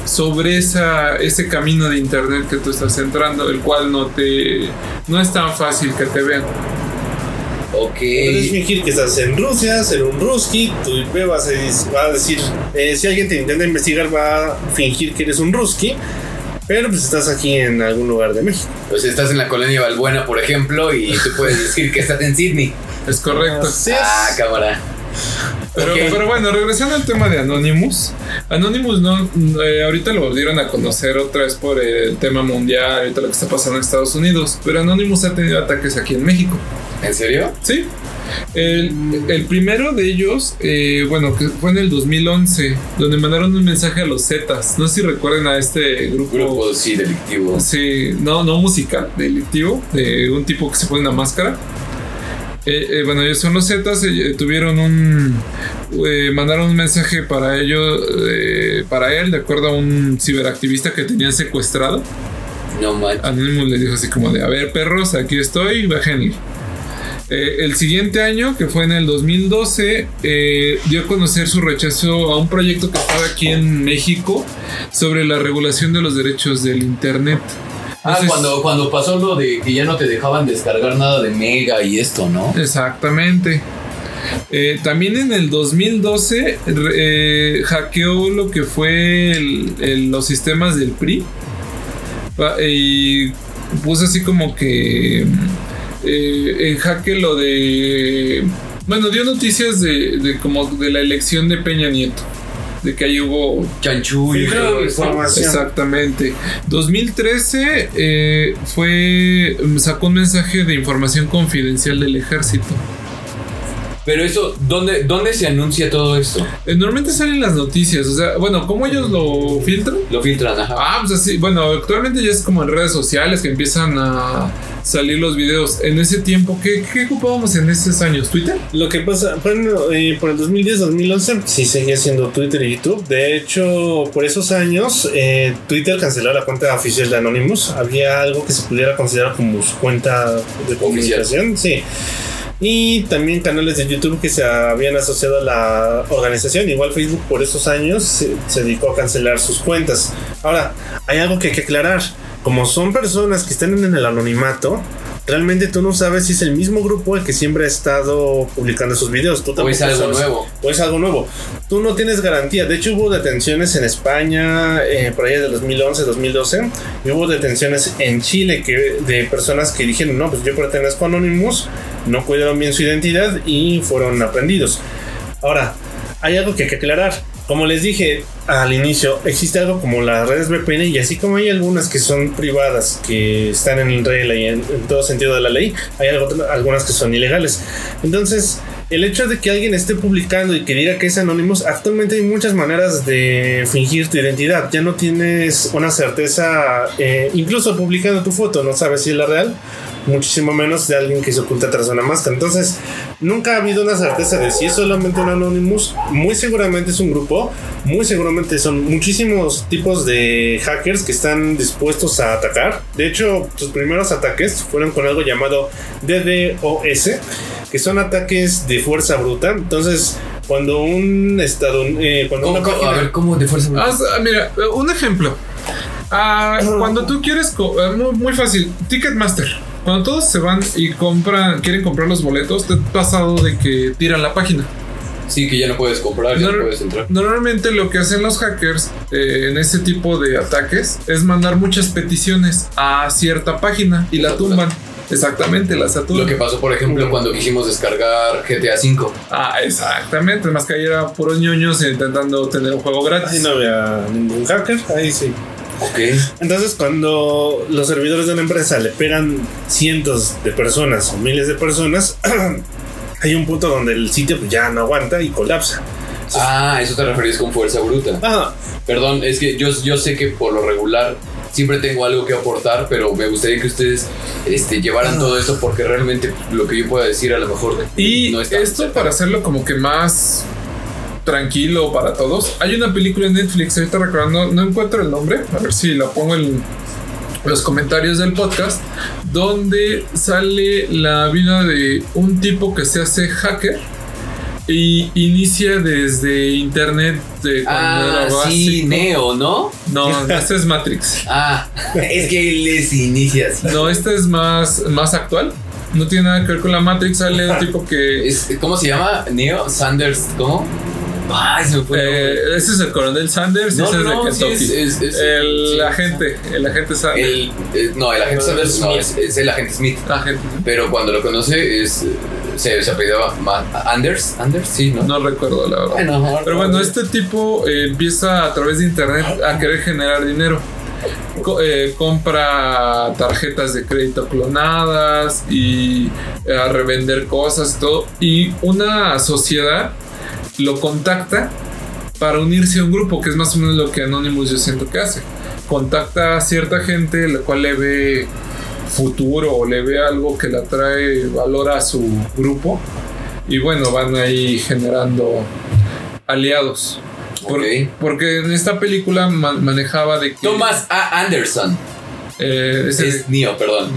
sobre 0.04 0.56
esa, 0.56 1.16
ese 1.16 1.48
camino 1.48 1.88
de 1.88 1.98
internet 1.98 2.48
que 2.48 2.58
tú 2.58 2.70
estás 2.70 2.96
entrando, 2.98 3.50
el 3.50 3.58
cual 3.58 3.90
no 3.90 4.06
te 4.06 4.68
no 5.08 5.20
es 5.20 5.32
tan 5.32 5.52
fácil 5.52 5.92
que 5.94 6.06
te 6.06 6.22
vean. 6.22 6.44
Ok. 7.72 7.98
Puedes 7.98 8.50
fingir 8.50 8.82
que 8.84 8.90
estás 8.90 9.18
en 9.18 9.36
Rusia, 9.36 9.82
ser 9.82 10.04
un 10.04 10.18
ruski, 10.20 10.72
tu 10.84 10.96
IP 10.96 11.26
vas 11.26 11.48
a, 11.48 11.92
va 11.92 12.04
a 12.04 12.12
decir, 12.12 12.38
eh, 12.72 12.96
si 12.96 13.06
alguien 13.08 13.28
te 13.28 13.40
intenta 13.40 13.64
investigar 13.64 14.14
va 14.14 14.52
a 14.52 14.56
fingir 14.74 15.12
que 15.12 15.24
eres 15.24 15.40
un 15.40 15.52
ruski, 15.52 15.94
pero 16.66 16.88
pues 16.88 17.04
estás 17.04 17.28
aquí 17.28 17.54
en 17.54 17.82
algún 17.82 18.08
lugar 18.08 18.34
de 18.34 18.42
México. 18.42 18.68
Pues 18.88 19.04
estás 19.04 19.30
en 19.30 19.38
la 19.38 19.48
colonia 19.48 19.80
Balbuena, 19.80 20.26
por 20.26 20.38
ejemplo, 20.38 20.92
y 20.92 21.12
tú 21.12 21.30
puedes 21.36 21.58
decir 21.58 21.92
que 21.92 22.00
estás 22.00 22.20
en 22.20 22.34
Sydney. 22.34 22.74
Es 23.06 23.20
correcto. 23.20 23.68
Así 23.68 23.92
es. 23.92 23.98
Ah, 24.00 24.28
cámara. 24.36 24.80
Pero, 25.74 26.26
bueno, 26.26 26.50
regresando 26.50 26.94
al 26.94 27.04
tema 27.04 27.28
de 27.28 27.38
Anonymous. 27.38 28.12
Anonymous 28.48 29.00
no, 29.00 29.28
eh, 29.62 29.84
ahorita 29.84 30.12
lo 30.12 30.22
volvieron 30.22 30.58
a 30.58 30.68
conocer 30.68 31.18
otra 31.18 31.42
vez 31.42 31.54
por 31.54 31.82
el 31.82 32.16
tema 32.16 32.42
mundial, 32.42 33.00
ahorita 33.00 33.20
lo 33.20 33.26
que 33.26 33.32
está 33.34 33.46
pasando 33.46 33.76
en 33.76 33.82
Estados 33.84 34.14
Unidos. 34.14 34.58
Pero 34.64 34.80
Anonymous 34.80 35.24
ha 35.24 35.34
tenido 35.34 35.58
ataques 35.58 35.96
aquí 35.96 36.14
en 36.14 36.24
México. 36.24 36.56
¿En 37.02 37.14
serio? 37.14 37.52
Sí. 37.62 37.84
El, 38.54 39.24
el 39.28 39.44
primero 39.44 39.92
de 39.92 40.10
ellos, 40.10 40.56
eh, 40.60 41.04
bueno, 41.08 41.36
que 41.36 41.48
fue 41.48 41.70
en 41.70 41.78
el 41.78 41.90
2011, 41.90 42.76
donde 42.98 43.16
mandaron 43.18 43.54
un 43.54 43.64
mensaje 43.64 44.00
a 44.00 44.06
los 44.06 44.26
Zetas. 44.26 44.78
No 44.78 44.88
sé 44.88 44.96
si 44.96 45.06
recuerden 45.06 45.46
a 45.46 45.58
este 45.58 46.08
grupo. 46.08 46.36
Grupo, 46.36 46.74
sí, 46.74 46.96
delictivo. 46.96 47.60
Sí, 47.60 48.16
no, 48.18 48.42
no 48.42 48.58
musical, 48.58 49.10
delictivo, 49.16 49.82
de 49.92 50.30
un 50.30 50.44
tipo 50.44 50.70
que 50.70 50.76
se 50.76 50.86
pone 50.86 51.02
una 51.02 51.12
máscara. 51.12 51.56
Eh, 52.66 52.86
eh, 52.90 53.02
bueno, 53.04 53.22
ellos 53.22 53.38
son 53.38 53.54
los 53.54 53.68
Zetas, 53.68 54.02
eh, 54.04 54.34
tuvieron 54.36 54.78
un. 54.78 55.34
mandaron 56.34 56.70
un 56.70 56.76
mensaje 56.76 57.22
para 57.22 57.58
ellos, 57.60 58.00
para 58.88 59.14
él, 59.14 59.30
de 59.30 59.38
acuerdo 59.38 59.68
a 59.68 59.72
un 59.72 60.18
ciberactivista 60.20 60.92
que 60.92 61.04
tenían 61.04 61.32
secuestrado. 61.32 62.02
No 62.82 62.94
manches. 62.94 63.24
Anonymous 63.24 63.68
le 63.68 63.78
dijo 63.78 63.94
así 63.94 64.08
como 64.08 64.32
de: 64.32 64.42
A 64.42 64.48
ver, 64.48 64.72
perros, 64.72 65.14
aquí 65.14 65.38
estoy, 65.38 65.86
bájenle. 65.86 66.34
Eh, 67.28 67.64
el 67.64 67.74
siguiente 67.74 68.22
año, 68.22 68.56
que 68.56 68.66
fue 68.66 68.84
en 68.84 68.92
el 68.92 69.06
2012, 69.06 70.06
eh, 70.22 70.78
dio 70.88 71.00
a 71.00 71.06
conocer 71.06 71.48
su 71.48 71.60
rechazo 71.60 72.32
a 72.32 72.38
un 72.38 72.48
proyecto 72.48 72.90
que 72.90 72.98
estaba 72.98 73.26
aquí 73.26 73.48
en 73.48 73.82
México 73.84 74.46
sobre 74.92 75.24
la 75.24 75.40
regulación 75.40 75.92
de 75.92 76.02
los 76.02 76.14
derechos 76.14 76.62
del 76.62 76.84
Internet. 76.84 77.40
Ah, 78.06 78.10
Entonces- 78.20 78.30
cuando, 78.30 78.62
cuando 78.62 78.90
pasó 78.90 79.18
lo 79.18 79.34
de 79.36 79.60
que 79.64 79.72
ya 79.72 79.84
no 79.84 79.96
te 79.96 80.06
dejaban 80.06 80.46
descargar 80.46 80.96
nada 80.96 81.22
de 81.22 81.30
Mega 81.30 81.82
y 81.82 81.98
esto, 81.98 82.28
¿no? 82.28 82.54
Exactamente. 82.56 83.60
Eh, 84.50 84.78
también 84.82 85.16
en 85.16 85.32
el 85.32 85.50
2012 85.50 86.58
re- 86.66 86.92
eh, 86.94 87.62
hackeó 87.64 88.30
lo 88.30 88.50
que 88.50 88.62
fue 88.64 89.32
el- 89.32 89.72
el- 89.80 90.10
los 90.10 90.26
sistemas 90.26 90.76
del 90.76 90.90
PRI 90.90 91.22
Pa- 92.36 92.56
y 92.60 93.32
puso 93.84 94.04
así 94.04 94.22
como 94.22 94.54
que 94.54 95.26
eh, 96.04 96.56
en 96.60 96.76
jaque 96.78 97.14
lo 97.16 97.34
de 97.36 98.44
bueno 98.86 99.08
dio 99.10 99.24
noticias 99.24 99.80
de, 99.80 100.18
de 100.18 100.38
como 100.38 100.66
de 100.66 100.90
la 100.90 101.00
elección 101.00 101.48
de 101.48 101.56
Peña 101.58 101.88
Nieto 101.90 102.22
de 102.86 102.94
que 102.94 103.04
ahí 103.04 103.20
hubo 103.20 103.66
Chanchullo. 103.80 104.36
y 104.40 104.44
Filtrado 104.44 104.70
todo 104.70 104.84
eso. 104.84 105.04
información. 105.04 105.44
Exactamente. 105.44 106.32
2013 106.68 107.90
eh, 107.96 108.54
fue 108.64 109.56
sacó 109.78 110.06
un 110.06 110.14
mensaje 110.14 110.64
de 110.64 110.74
información 110.74 111.26
confidencial 111.26 112.00
del 112.00 112.16
ejército. 112.16 112.64
Pero 114.06 114.22
eso, 114.22 114.56
¿dónde, 114.68 115.02
¿dónde 115.02 115.34
se 115.34 115.48
anuncia 115.48 115.90
todo 115.90 116.16
esto? 116.16 116.46
Eh, 116.64 116.76
Normalmente 116.76 117.10
salen 117.10 117.40
las 117.40 117.54
noticias, 117.54 118.06
o 118.06 118.16
sea, 118.16 118.36
bueno, 118.38 118.64
¿cómo 118.66 118.86
ellos 118.86 119.10
lo 119.10 119.60
filtran? 119.60 119.96
Lo 120.10 120.22
filtran, 120.22 120.58
ajá. 120.58 120.76
Ah, 120.78 120.98
pues 121.00 121.20
así, 121.20 121.38
bueno, 121.38 121.72
actualmente 121.72 122.22
ya 122.22 122.30
es 122.30 122.42
como 122.42 122.62
en 122.62 122.68
redes 122.68 122.92
sociales 122.92 123.42
que 123.42 123.48
empiezan 123.48 123.98
a 123.98 124.48
salir 124.84 125.18
los 125.18 125.34
videos. 125.34 125.80
En 125.82 125.98
ese 125.98 126.20
tiempo, 126.20 126.56
¿qué, 126.62 126.84
qué 126.92 127.06
ocupábamos 127.06 127.56
en 127.56 127.68
esos 127.68 128.00
años? 128.00 128.30
¿Twitter? 128.30 128.56
Lo 128.72 128.88
que 128.88 129.00
pasa, 129.00 129.34
bueno, 129.42 129.90
eh, 129.92 130.16
por 130.20 130.30
el 130.30 130.38
2010-2011 130.38 131.42
sí 131.44 131.64
seguía 131.64 131.96
siendo 131.96 132.28
Twitter 132.28 132.62
y 132.62 132.76
YouTube. 132.76 133.04
De 133.08 133.36
hecho, 133.36 134.04
por 134.14 134.24
esos 134.24 134.52
años, 134.52 135.10
eh, 135.14 135.52
Twitter 135.68 135.98
canceló 135.98 136.32
la 136.32 136.44
cuenta 136.44 136.72
oficial 136.76 137.10
de 137.10 137.16
Anonymous. 137.16 137.70
Había 137.70 138.20
algo 138.20 138.46
que 138.46 138.52
se 138.52 138.62
pudiera 138.62 138.94
considerar 138.94 139.34
como 139.34 139.60
su 139.64 139.74
cuenta 139.78 140.30
de 140.68 140.76
comunicación. 140.78 141.56
Sí. 141.56 141.82
Y 142.58 143.02
también 143.02 143.40
canales 143.40 143.76
de 143.76 143.86
YouTube 143.86 144.20
que 144.20 144.30
se 144.30 144.42
habían 144.42 144.96
asociado 144.96 145.38
a 145.38 145.44
la 145.44 146.04
organización. 146.08 146.68
Igual 146.68 146.92
Facebook 146.92 147.22
por 147.28 147.42
esos 147.42 147.68
años 147.68 148.02
se, 148.04 148.34
se 148.48 148.62
dedicó 148.62 148.92
a 148.92 148.96
cancelar 148.96 149.38
sus 149.40 149.58
cuentas. 149.58 150.12
Ahora, 150.42 150.72
hay 151.06 151.18
algo 151.18 151.38
que 151.38 151.48
hay 151.48 151.54
que 151.54 151.62
aclarar. 151.62 152.00
Como 152.42 152.64
son 152.64 152.92
personas 152.92 153.42
que 153.42 153.52
están 153.52 153.76
en 153.76 153.94
el 153.94 154.06
anonimato, 154.06 154.80
realmente 155.26 155.66
tú 155.66 155.82
no 155.82 155.92
sabes 155.92 156.26
si 156.26 156.32
es 156.32 156.42
el 156.42 156.52
mismo 156.52 156.80
grupo 156.80 157.16
el 157.16 157.24
que 157.24 157.32
siempre 157.32 157.64
ha 157.64 157.66
estado 157.66 158.46
publicando 158.54 158.94
sus 158.94 159.10
videos. 159.10 159.42
Tú 159.44 159.52
O 159.60 159.68
es 159.68 159.82
algo 159.82 159.98
sabes. 159.98 160.18
nuevo. 160.18 160.46
O 160.62 160.70
es 160.70 160.78
algo 160.80 160.98
nuevo. 161.00 161.28
Tú 161.68 161.80
no 161.80 161.94
tienes 161.96 162.20
garantía. 162.20 162.64
De 162.66 162.76
hecho, 162.76 162.94
hubo 162.94 163.10
detenciones 163.10 163.74
en 163.74 163.82
España 163.84 164.82
eh, 164.86 165.12
por 165.14 165.26
allá 165.26 165.42
del 165.42 165.52
2011, 165.52 166.04
2012. 166.04 166.70
Y 167.04 167.10
hubo 167.10 167.26
detenciones 167.26 167.94
en 167.98 168.22
Chile 168.22 168.62
que, 168.64 168.98
de 169.04 169.24
personas 169.24 169.72
que 169.72 169.82
dijeron: 169.84 170.16
No, 170.16 170.30
pues 170.30 170.44
yo 170.44 170.54
pertenezco 170.54 171.04
a 171.04 171.08
Anonymous. 171.08 171.68
No 172.06 172.24
cuidaron 172.24 172.58
bien 172.58 172.72
su 172.72 172.82
identidad 172.82 173.40
y 173.46 173.80
fueron 173.82 174.22
aprendidos. 174.22 174.80
Ahora, 175.42 175.74
hay 176.20 176.36
algo 176.36 176.54
que 176.54 176.64
hay 176.64 176.68
que 176.68 176.76
aclarar. 176.76 177.12
Como 177.46 177.66
les 177.66 177.82
dije 177.82 178.24
al 178.48 178.72
inicio, 178.72 179.20
existe 179.24 179.60
algo 179.60 179.80
como 179.80 180.02
las 180.02 180.28
redes 180.28 180.48
VPN 180.48 180.84
y 180.86 180.98
así 180.98 181.16
como 181.16 181.36
hay 181.36 181.48
algunas 181.48 181.88
que 181.88 182.00
son 182.00 182.32
privadas, 182.32 183.00
que 183.06 183.50
están 183.50 183.78
en 183.78 184.04
regla 184.04 184.34
y 184.34 184.46
en, 184.46 184.62
todo 184.88 185.02
sentido 185.04 185.34
de 185.36 185.40
la 185.40 185.48
ley, 185.50 185.72
hay 186.00 186.08
algo- 186.08 186.28
algunas 186.50 186.82
que 186.84 186.92
son 186.92 187.14
ilegales. 187.14 187.62
Entonces, 188.02 188.58
el 188.90 189.04
hecho 189.04 189.28
de 189.28 189.38
que 189.38 189.50
alguien 189.50 189.74
esté 189.74 189.94
publicando 189.94 190.54
y 190.56 190.64
que 190.64 190.74
diga 190.74 190.98
que 190.98 191.06
es 191.06 191.18
anónimos, 191.18 191.66
actualmente 191.66 192.16
hay 192.16 192.22
muchas 192.22 192.52
maneras 192.54 193.06
de 193.06 193.64
fingir 193.70 194.08
tu 194.08 194.16
identidad. 194.18 194.68
Ya 194.72 194.80
no 194.82 194.94
tienes 194.94 195.70
una 195.72 195.90
certeza, 195.92 196.86
eh, 196.98 197.30
incluso 197.34 197.76
publicando 197.76 198.22
tu 198.24 198.32
foto, 198.32 198.64
no 198.64 198.72
sabes 198.76 199.02
si 199.02 199.10
es 199.10 199.16
la 199.16 199.26
real, 199.26 199.54
muchísimo 200.06 200.52
menos 200.52 200.86
de 200.88 200.96
alguien 200.96 201.22
que 201.22 201.32
se 201.32 201.40
oculta 201.40 201.70
tras 201.70 201.88
una 201.88 202.02
máscara. 202.02 202.34
Entonces, 202.34 202.76
nunca 203.20 203.54
ha 203.54 203.56
habido 203.58 203.82
una 203.82 203.96
certeza 203.96 204.38
de 204.38 204.50
si 204.50 204.66
es 204.66 204.74
solamente 204.76 205.20
un 205.20 205.28
Anonymous. 205.28 205.94
Muy 206.10 206.34
seguramente 206.34 206.90
es 206.92 207.00
un 207.00 207.10
grupo, 207.10 207.52
muy 207.84 208.04
seguramente 208.04 208.58
son 208.58 208.84
muchísimos 208.84 209.66
tipos 209.68 210.06
de 210.06 210.60
hackers 210.64 211.02
que 211.02 211.12
están 211.12 211.56
dispuestos 211.56 212.20
a 212.20 212.34
atacar. 212.34 212.82
De 212.96 213.06
hecho, 213.06 213.48
sus 213.56 213.70
primeros 213.70 214.12
ataques 214.12 214.62
fueron 214.70 214.90
con 214.92 215.06
algo 215.06 215.22
llamado 215.22 215.70
DDoS, 216.02 217.10
que 217.70 217.78
son 217.78 217.98
ataques 217.98 218.66
de 218.68 218.78
fuerza 218.80 219.16
bruta. 219.16 219.50
Entonces, 219.50 220.16
cuando 220.46 220.82
un 220.82 221.40
estado, 221.40 221.84
eh, 221.84 222.26
cuando 222.28 222.46
¿Cómo, 222.48 222.58
una 222.60 222.64
cómo- 222.64 222.76
a 222.76 222.80
página- 222.80 223.02
ver, 223.02 223.10
¿cómo 223.12 223.36
de 223.36 223.48
fuerza? 223.48 223.70
Haz- 223.76 224.02
ah, 224.14 224.20
mira, 224.22 224.52
un 224.74 224.88
ejemplo. 224.90 225.36
Ah, 226.10 226.60
cuando 226.78 227.04
tú 227.04 227.20
quieres, 227.20 227.52
eh, 227.58 227.96
muy, 227.96 228.12
muy 228.12 228.32
fácil, 228.32 228.72
Ticketmaster. 228.88 229.48
Cuando 229.86 230.02
todos 230.02 230.28
se 230.28 230.40
van 230.40 230.58
y 230.74 230.90
compran, 230.94 231.60
quieren 231.60 231.84
comprar 231.84 232.08
los 232.08 232.20
boletos, 232.20 232.66
te 232.66 232.74
ha 232.74 232.92
pasado 232.92 233.36
de 233.36 233.56
que 233.56 233.94
tiran 233.96 234.20
la 234.20 234.34
página. 234.34 234.66
Sí, 235.28 235.48
que 235.48 235.56
ya 235.58 235.68
no 235.68 235.76
puedes 235.76 236.00
comprar, 236.00 236.36
ya 236.38 236.48
no, 236.48 236.56
No, 236.56 236.62
puedes 236.64 236.80
entrar. 236.80 237.06
Normalmente 237.08 237.70
lo 237.70 237.88
que 237.88 237.98
hacen 237.98 238.20
los 238.20 238.38
hackers 238.38 238.90
eh, 239.12 239.46
en 239.48 239.58
ese 239.58 239.78
tipo 239.78 240.18
de 240.18 240.38
ataques 240.38 240.98
es 241.06 241.22
mandar 241.22 241.54
muchas 241.54 241.86
peticiones 241.90 242.68
a 242.74 243.08
cierta 243.10 243.60
página 243.60 244.08
y 244.10 244.18
la 244.18 244.36
tumban. 244.36 244.70
Exactamente, 245.08 245.76
la 245.76 245.88
saturan. 245.88 246.24
Lo 246.24 246.28
que 246.28 246.34
pasó, 246.34 246.58
por 246.58 246.72
ejemplo, 246.72 247.08
cuando 247.08 247.30
quisimos 247.30 247.68
descargar 247.68 248.42
GTA 248.42 248.74
V. 248.82 249.12
Ah, 249.30 249.58
exactamente. 249.62 250.50
Más 250.50 250.64
que 250.64 250.74
ahí 250.74 250.84
era 250.84 251.06
puros 251.12 251.38
ñoños 251.38 251.80
intentando 251.84 252.48
tener 252.48 252.72
un 252.72 252.80
juego 252.80 253.04
gratis. 253.04 253.34
Ahí 253.34 253.38
no 253.40 253.50
había 253.50 254.04
ningún 254.12 254.44
hacker, 254.44 254.80
ahí 254.96 255.12
sí. 255.12 255.32
Ok. 255.80 255.98
Entonces, 256.40 256.74
cuando 256.74 257.66
los 257.68 257.86
servidores 257.86 258.26
de 258.26 258.32
una 258.32 258.42
empresa 258.42 258.78
le 258.78 258.90
pegan 258.90 259.38
cientos 259.68 260.36
de 260.44 260.52
personas 260.52 261.12
o 261.12 261.18
miles 261.18 261.48
de 261.48 261.54
personas, 261.54 262.18
hay 263.22 263.34
un 263.34 263.46
punto 263.46 263.68
donde 263.68 263.92
el 263.92 264.10
sitio 264.10 264.38
pues, 264.38 264.50
ya 264.50 264.70
no 264.70 264.82
aguanta 264.82 265.20
y 265.22 265.30
colapsa. 265.30 265.82
Ah, 266.34 266.80
eso 266.82 266.96
te 266.96 267.04
referís 267.04 267.38
con 267.38 267.52
fuerza 267.52 267.80
bruta. 267.80 268.18
Ah, 268.22 268.54
Perdón, 268.86 269.24
es 269.24 269.40
que 269.40 269.56
yo, 269.56 269.68
yo 269.82 269.96
sé 269.96 270.16
que 270.16 270.28
por 270.28 270.52
lo 270.52 270.64
regular 270.64 271.16
siempre 271.50 271.78
tengo 271.78 272.04
algo 272.04 272.24
que 272.24 272.34
aportar, 272.34 272.86
pero 272.88 273.12
me 273.14 273.26
gustaría 273.26 273.60
que 273.60 273.66
ustedes 273.66 274.06
este, 274.46 274.80
llevaran 274.80 275.18
todo 275.18 275.36
esto 275.38 275.58
porque 275.60 275.82
realmente 275.82 276.32
lo 276.52 276.68
que 276.68 276.78
yo 276.78 276.88
pueda 276.88 277.06
decir 277.06 277.34
a 277.34 277.38
lo 277.38 277.48
mejor 277.48 277.84
Y 277.96 278.30
no 278.30 278.40
está 278.40 278.58
esto 278.58 278.92
para 278.92 279.10
hacerlo 279.10 279.42
como 279.42 279.64
que 279.64 279.74
más 279.74 280.44
tranquilo 281.26 281.92
para 281.92 282.14
todos. 282.14 282.56
Hay 282.60 282.74
una 282.76 282.94
película 282.94 283.26
en 283.26 283.34
Netflix, 283.34 283.76
ahorita 283.76 283.98
recordando, 283.98 284.46
no 284.52 284.62
encuentro 284.62 285.02
el 285.02 285.10
nombre, 285.10 285.40
a 285.54 285.58
ver 285.58 285.74
si 285.74 285.94
la 285.94 286.06
pongo 286.06 286.36
en 286.36 286.62
los 287.44 287.60
comentarios 287.60 288.18
del 288.18 288.32
podcast, 288.32 288.80
donde 289.32 290.06
sale 290.14 290.88
la 290.90 291.28
vida 291.28 291.62
de 291.64 292.02
un 292.14 292.40
tipo 292.40 292.74
que 292.74 292.84
se 292.86 293.02
hace 293.02 293.28
hacker 293.28 293.78
y 294.68 295.10
inicia 295.14 295.76
desde 295.78 296.48
internet 296.50 297.20
de 297.42 297.62
cuando 297.64 297.80
Ah, 297.80 298.26
era 298.26 298.50
sí. 298.50 298.84
Neo, 298.86 299.34
¿no? 299.34 299.70
No, 299.92 300.28
este 300.28 300.56
es 300.56 300.64
Matrix. 300.64 301.22
Ah, 301.28 301.68
es 301.94 302.28
que 302.28 302.42
les 302.52 302.92
inicia 302.92 303.48
así. 303.48 303.66
No, 303.68 303.88
este 303.88 304.14
es 304.14 304.26
más, 304.26 304.82
más 304.88 305.14
actual. 305.14 305.52
No 305.94 306.08
tiene 306.08 306.24
nada 306.24 306.44
que 306.44 306.52
ver 306.52 306.60
con 306.60 306.72
la 306.72 306.80
Matrix. 306.80 307.18
Sale 307.18 307.48
un 307.48 307.58
tipo 307.60 307.84
que. 307.86 308.34
¿Cómo 308.60 308.76
se 308.76 308.88
llama? 308.88 309.24
Neo 309.30 309.68
Sanders, 309.68 310.26
¿cómo? 310.36 310.66
Ay, 311.32 311.64
se 311.64 311.76
me 311.78 311.82
fue. 311.84 311.98
el 311.98 312.04
nombre. 312.04 312.32
Eh, 312.54 312.56
ese 312.56 312.72
es 312.72 312.80
el 312.80 312.92
coronel 312.92 313.28
Sanders, 313.30 313.76
No, 313.76 313.84
ese 313.84 313.96
no, 313.98 314.28
es 314.28 314.38
de 314.38 314.46
sí, 314.46 314.52
Kentucky. 314.52 314.64
es- 314.64 314.70
es- 314.70 315.02
es- 315.02 315.20
el 315.20 315.68
sí. 315.74 315.80
agente, 315.80 316.36
el 316.54 316.66
agente 316.66 316.94
Sanders. 316.94 317.28
El, 317.28 317.52
eh, 317.74 317.92
no, 317.96 318.12
el 318.12 318.22
agente 318.22 318.44
Sanders 318.44 318.80
no, 318.80 318.90
es, 318.96 319.16
es 319.16 319.36
el 319.36 319.48
agente 319.48 319.72
Smith. 319.74 319.98
agente, 320.10 320.40
Pero 320.64 320.90
cuando 320.90 321.12
lo 321.12 321.22
conoce 321.22 321.82
es, 321.82 322.04
se, 322.56 322.82
se 322.82 322.90
apellidaba 322.90 323.34
Anders. 323.86 324.36
Anders, 324.38 324.68
sí, 324.68 324.90
¿no? 324.92 325.02
no 325.02 325.18
recuerdo 325.20 325.68
la 325.68 325.80
verdad. 325.80 325.92
Bueno, 325.94 326.40
Pero 326.44 326.56
bueno, 326.56 326.80
este 326.80 327.04
tipo 327.04 327.66
eh, 327.68 327.86
empieza 327.88 328.44
a 328.44 328.54
través 328.54 328.78
de 328.78 328.84
internet 328.86 329.26
a 329.46 329.58
querer 329.58 329.80
generar 329.80 330.24
dinero. 330.26 330.60
Co- 331.42 331.60
eh, 331.60 331.94
compra 331.98 333.12
tarjetas 333.18 333.74
de 333.74 333.84
crédito 333.84 334.26
clonadas 334.28 335.44
y 335.50 336.08
a 336.48 336.68
revender 336.68 337.26
cosas 337.26 337.74
y 337.76 337.80
todo. 337.80 338.06
Y 338.20 338.54
una 338.62 339.18
sociedad 339.18 339.92
lo 340.58 340.80
contacta 340.80 341.50
para 342.18 342.38
unirse 342.40 342.80
a 342.80 342.84
un 342.84 342.92
grupo, 342.92 343.20
que 343.20 343.30
es 343.30 343.36
más 343.36 343.54
o 343.54 343.58
menos 343.58 343.74
lo 343.76 343.90
que 343.90 344.02
Anonymous 344.02 344.50
yo 344.50 344.56
siento 344.58 344.88
que 344.90 344.98
hace. 345.00 345.20
Contacta 345.68 346.36
a 346.36 346.40
cierta 346.40 346.80
gente, 346.80 347.28
la 347.28 347.40
cual 347.40 347.62
le 347.62 347.74
ve 347.74 348.26
futuro 348.88 349.54
o 349.54 349.66
le 349.66 349.82
ve 349.82 349.98
algo 350.00 350.38
que 350.38 350.48
le 350.48 350.58
atrae 350.58 351.26
valor 351.26 351.70
a 351.70 351.80
su 351.80 352.02
grupo. 352.36 352.80
Y 353.48 353.58
bueno, 353.58 353.90
van 353.92 354.14
ahí 354.16 354.58
generando 354.58 355.42
aliados. 356.26 357.00
Por- 357.46 357.60
Ok. 357.60 357.66
porque 358.00 358.38
en 358.40 358.50
esta 358.52 358.80
película 358.80 359.28
ma- 359.28 359.52
manejaba 359.52 360.18
de 360.18 360.30
que... 360.30 360.38
Thomas 360.42 360.86
A. 360.88 361.20
Anderson. 361.20 361.76
eh, 362.38 362.86
ese- 362.88 363.08
Es 363.08 363.28
Neo, 363.28 363.56
perdón. 363.58 363.90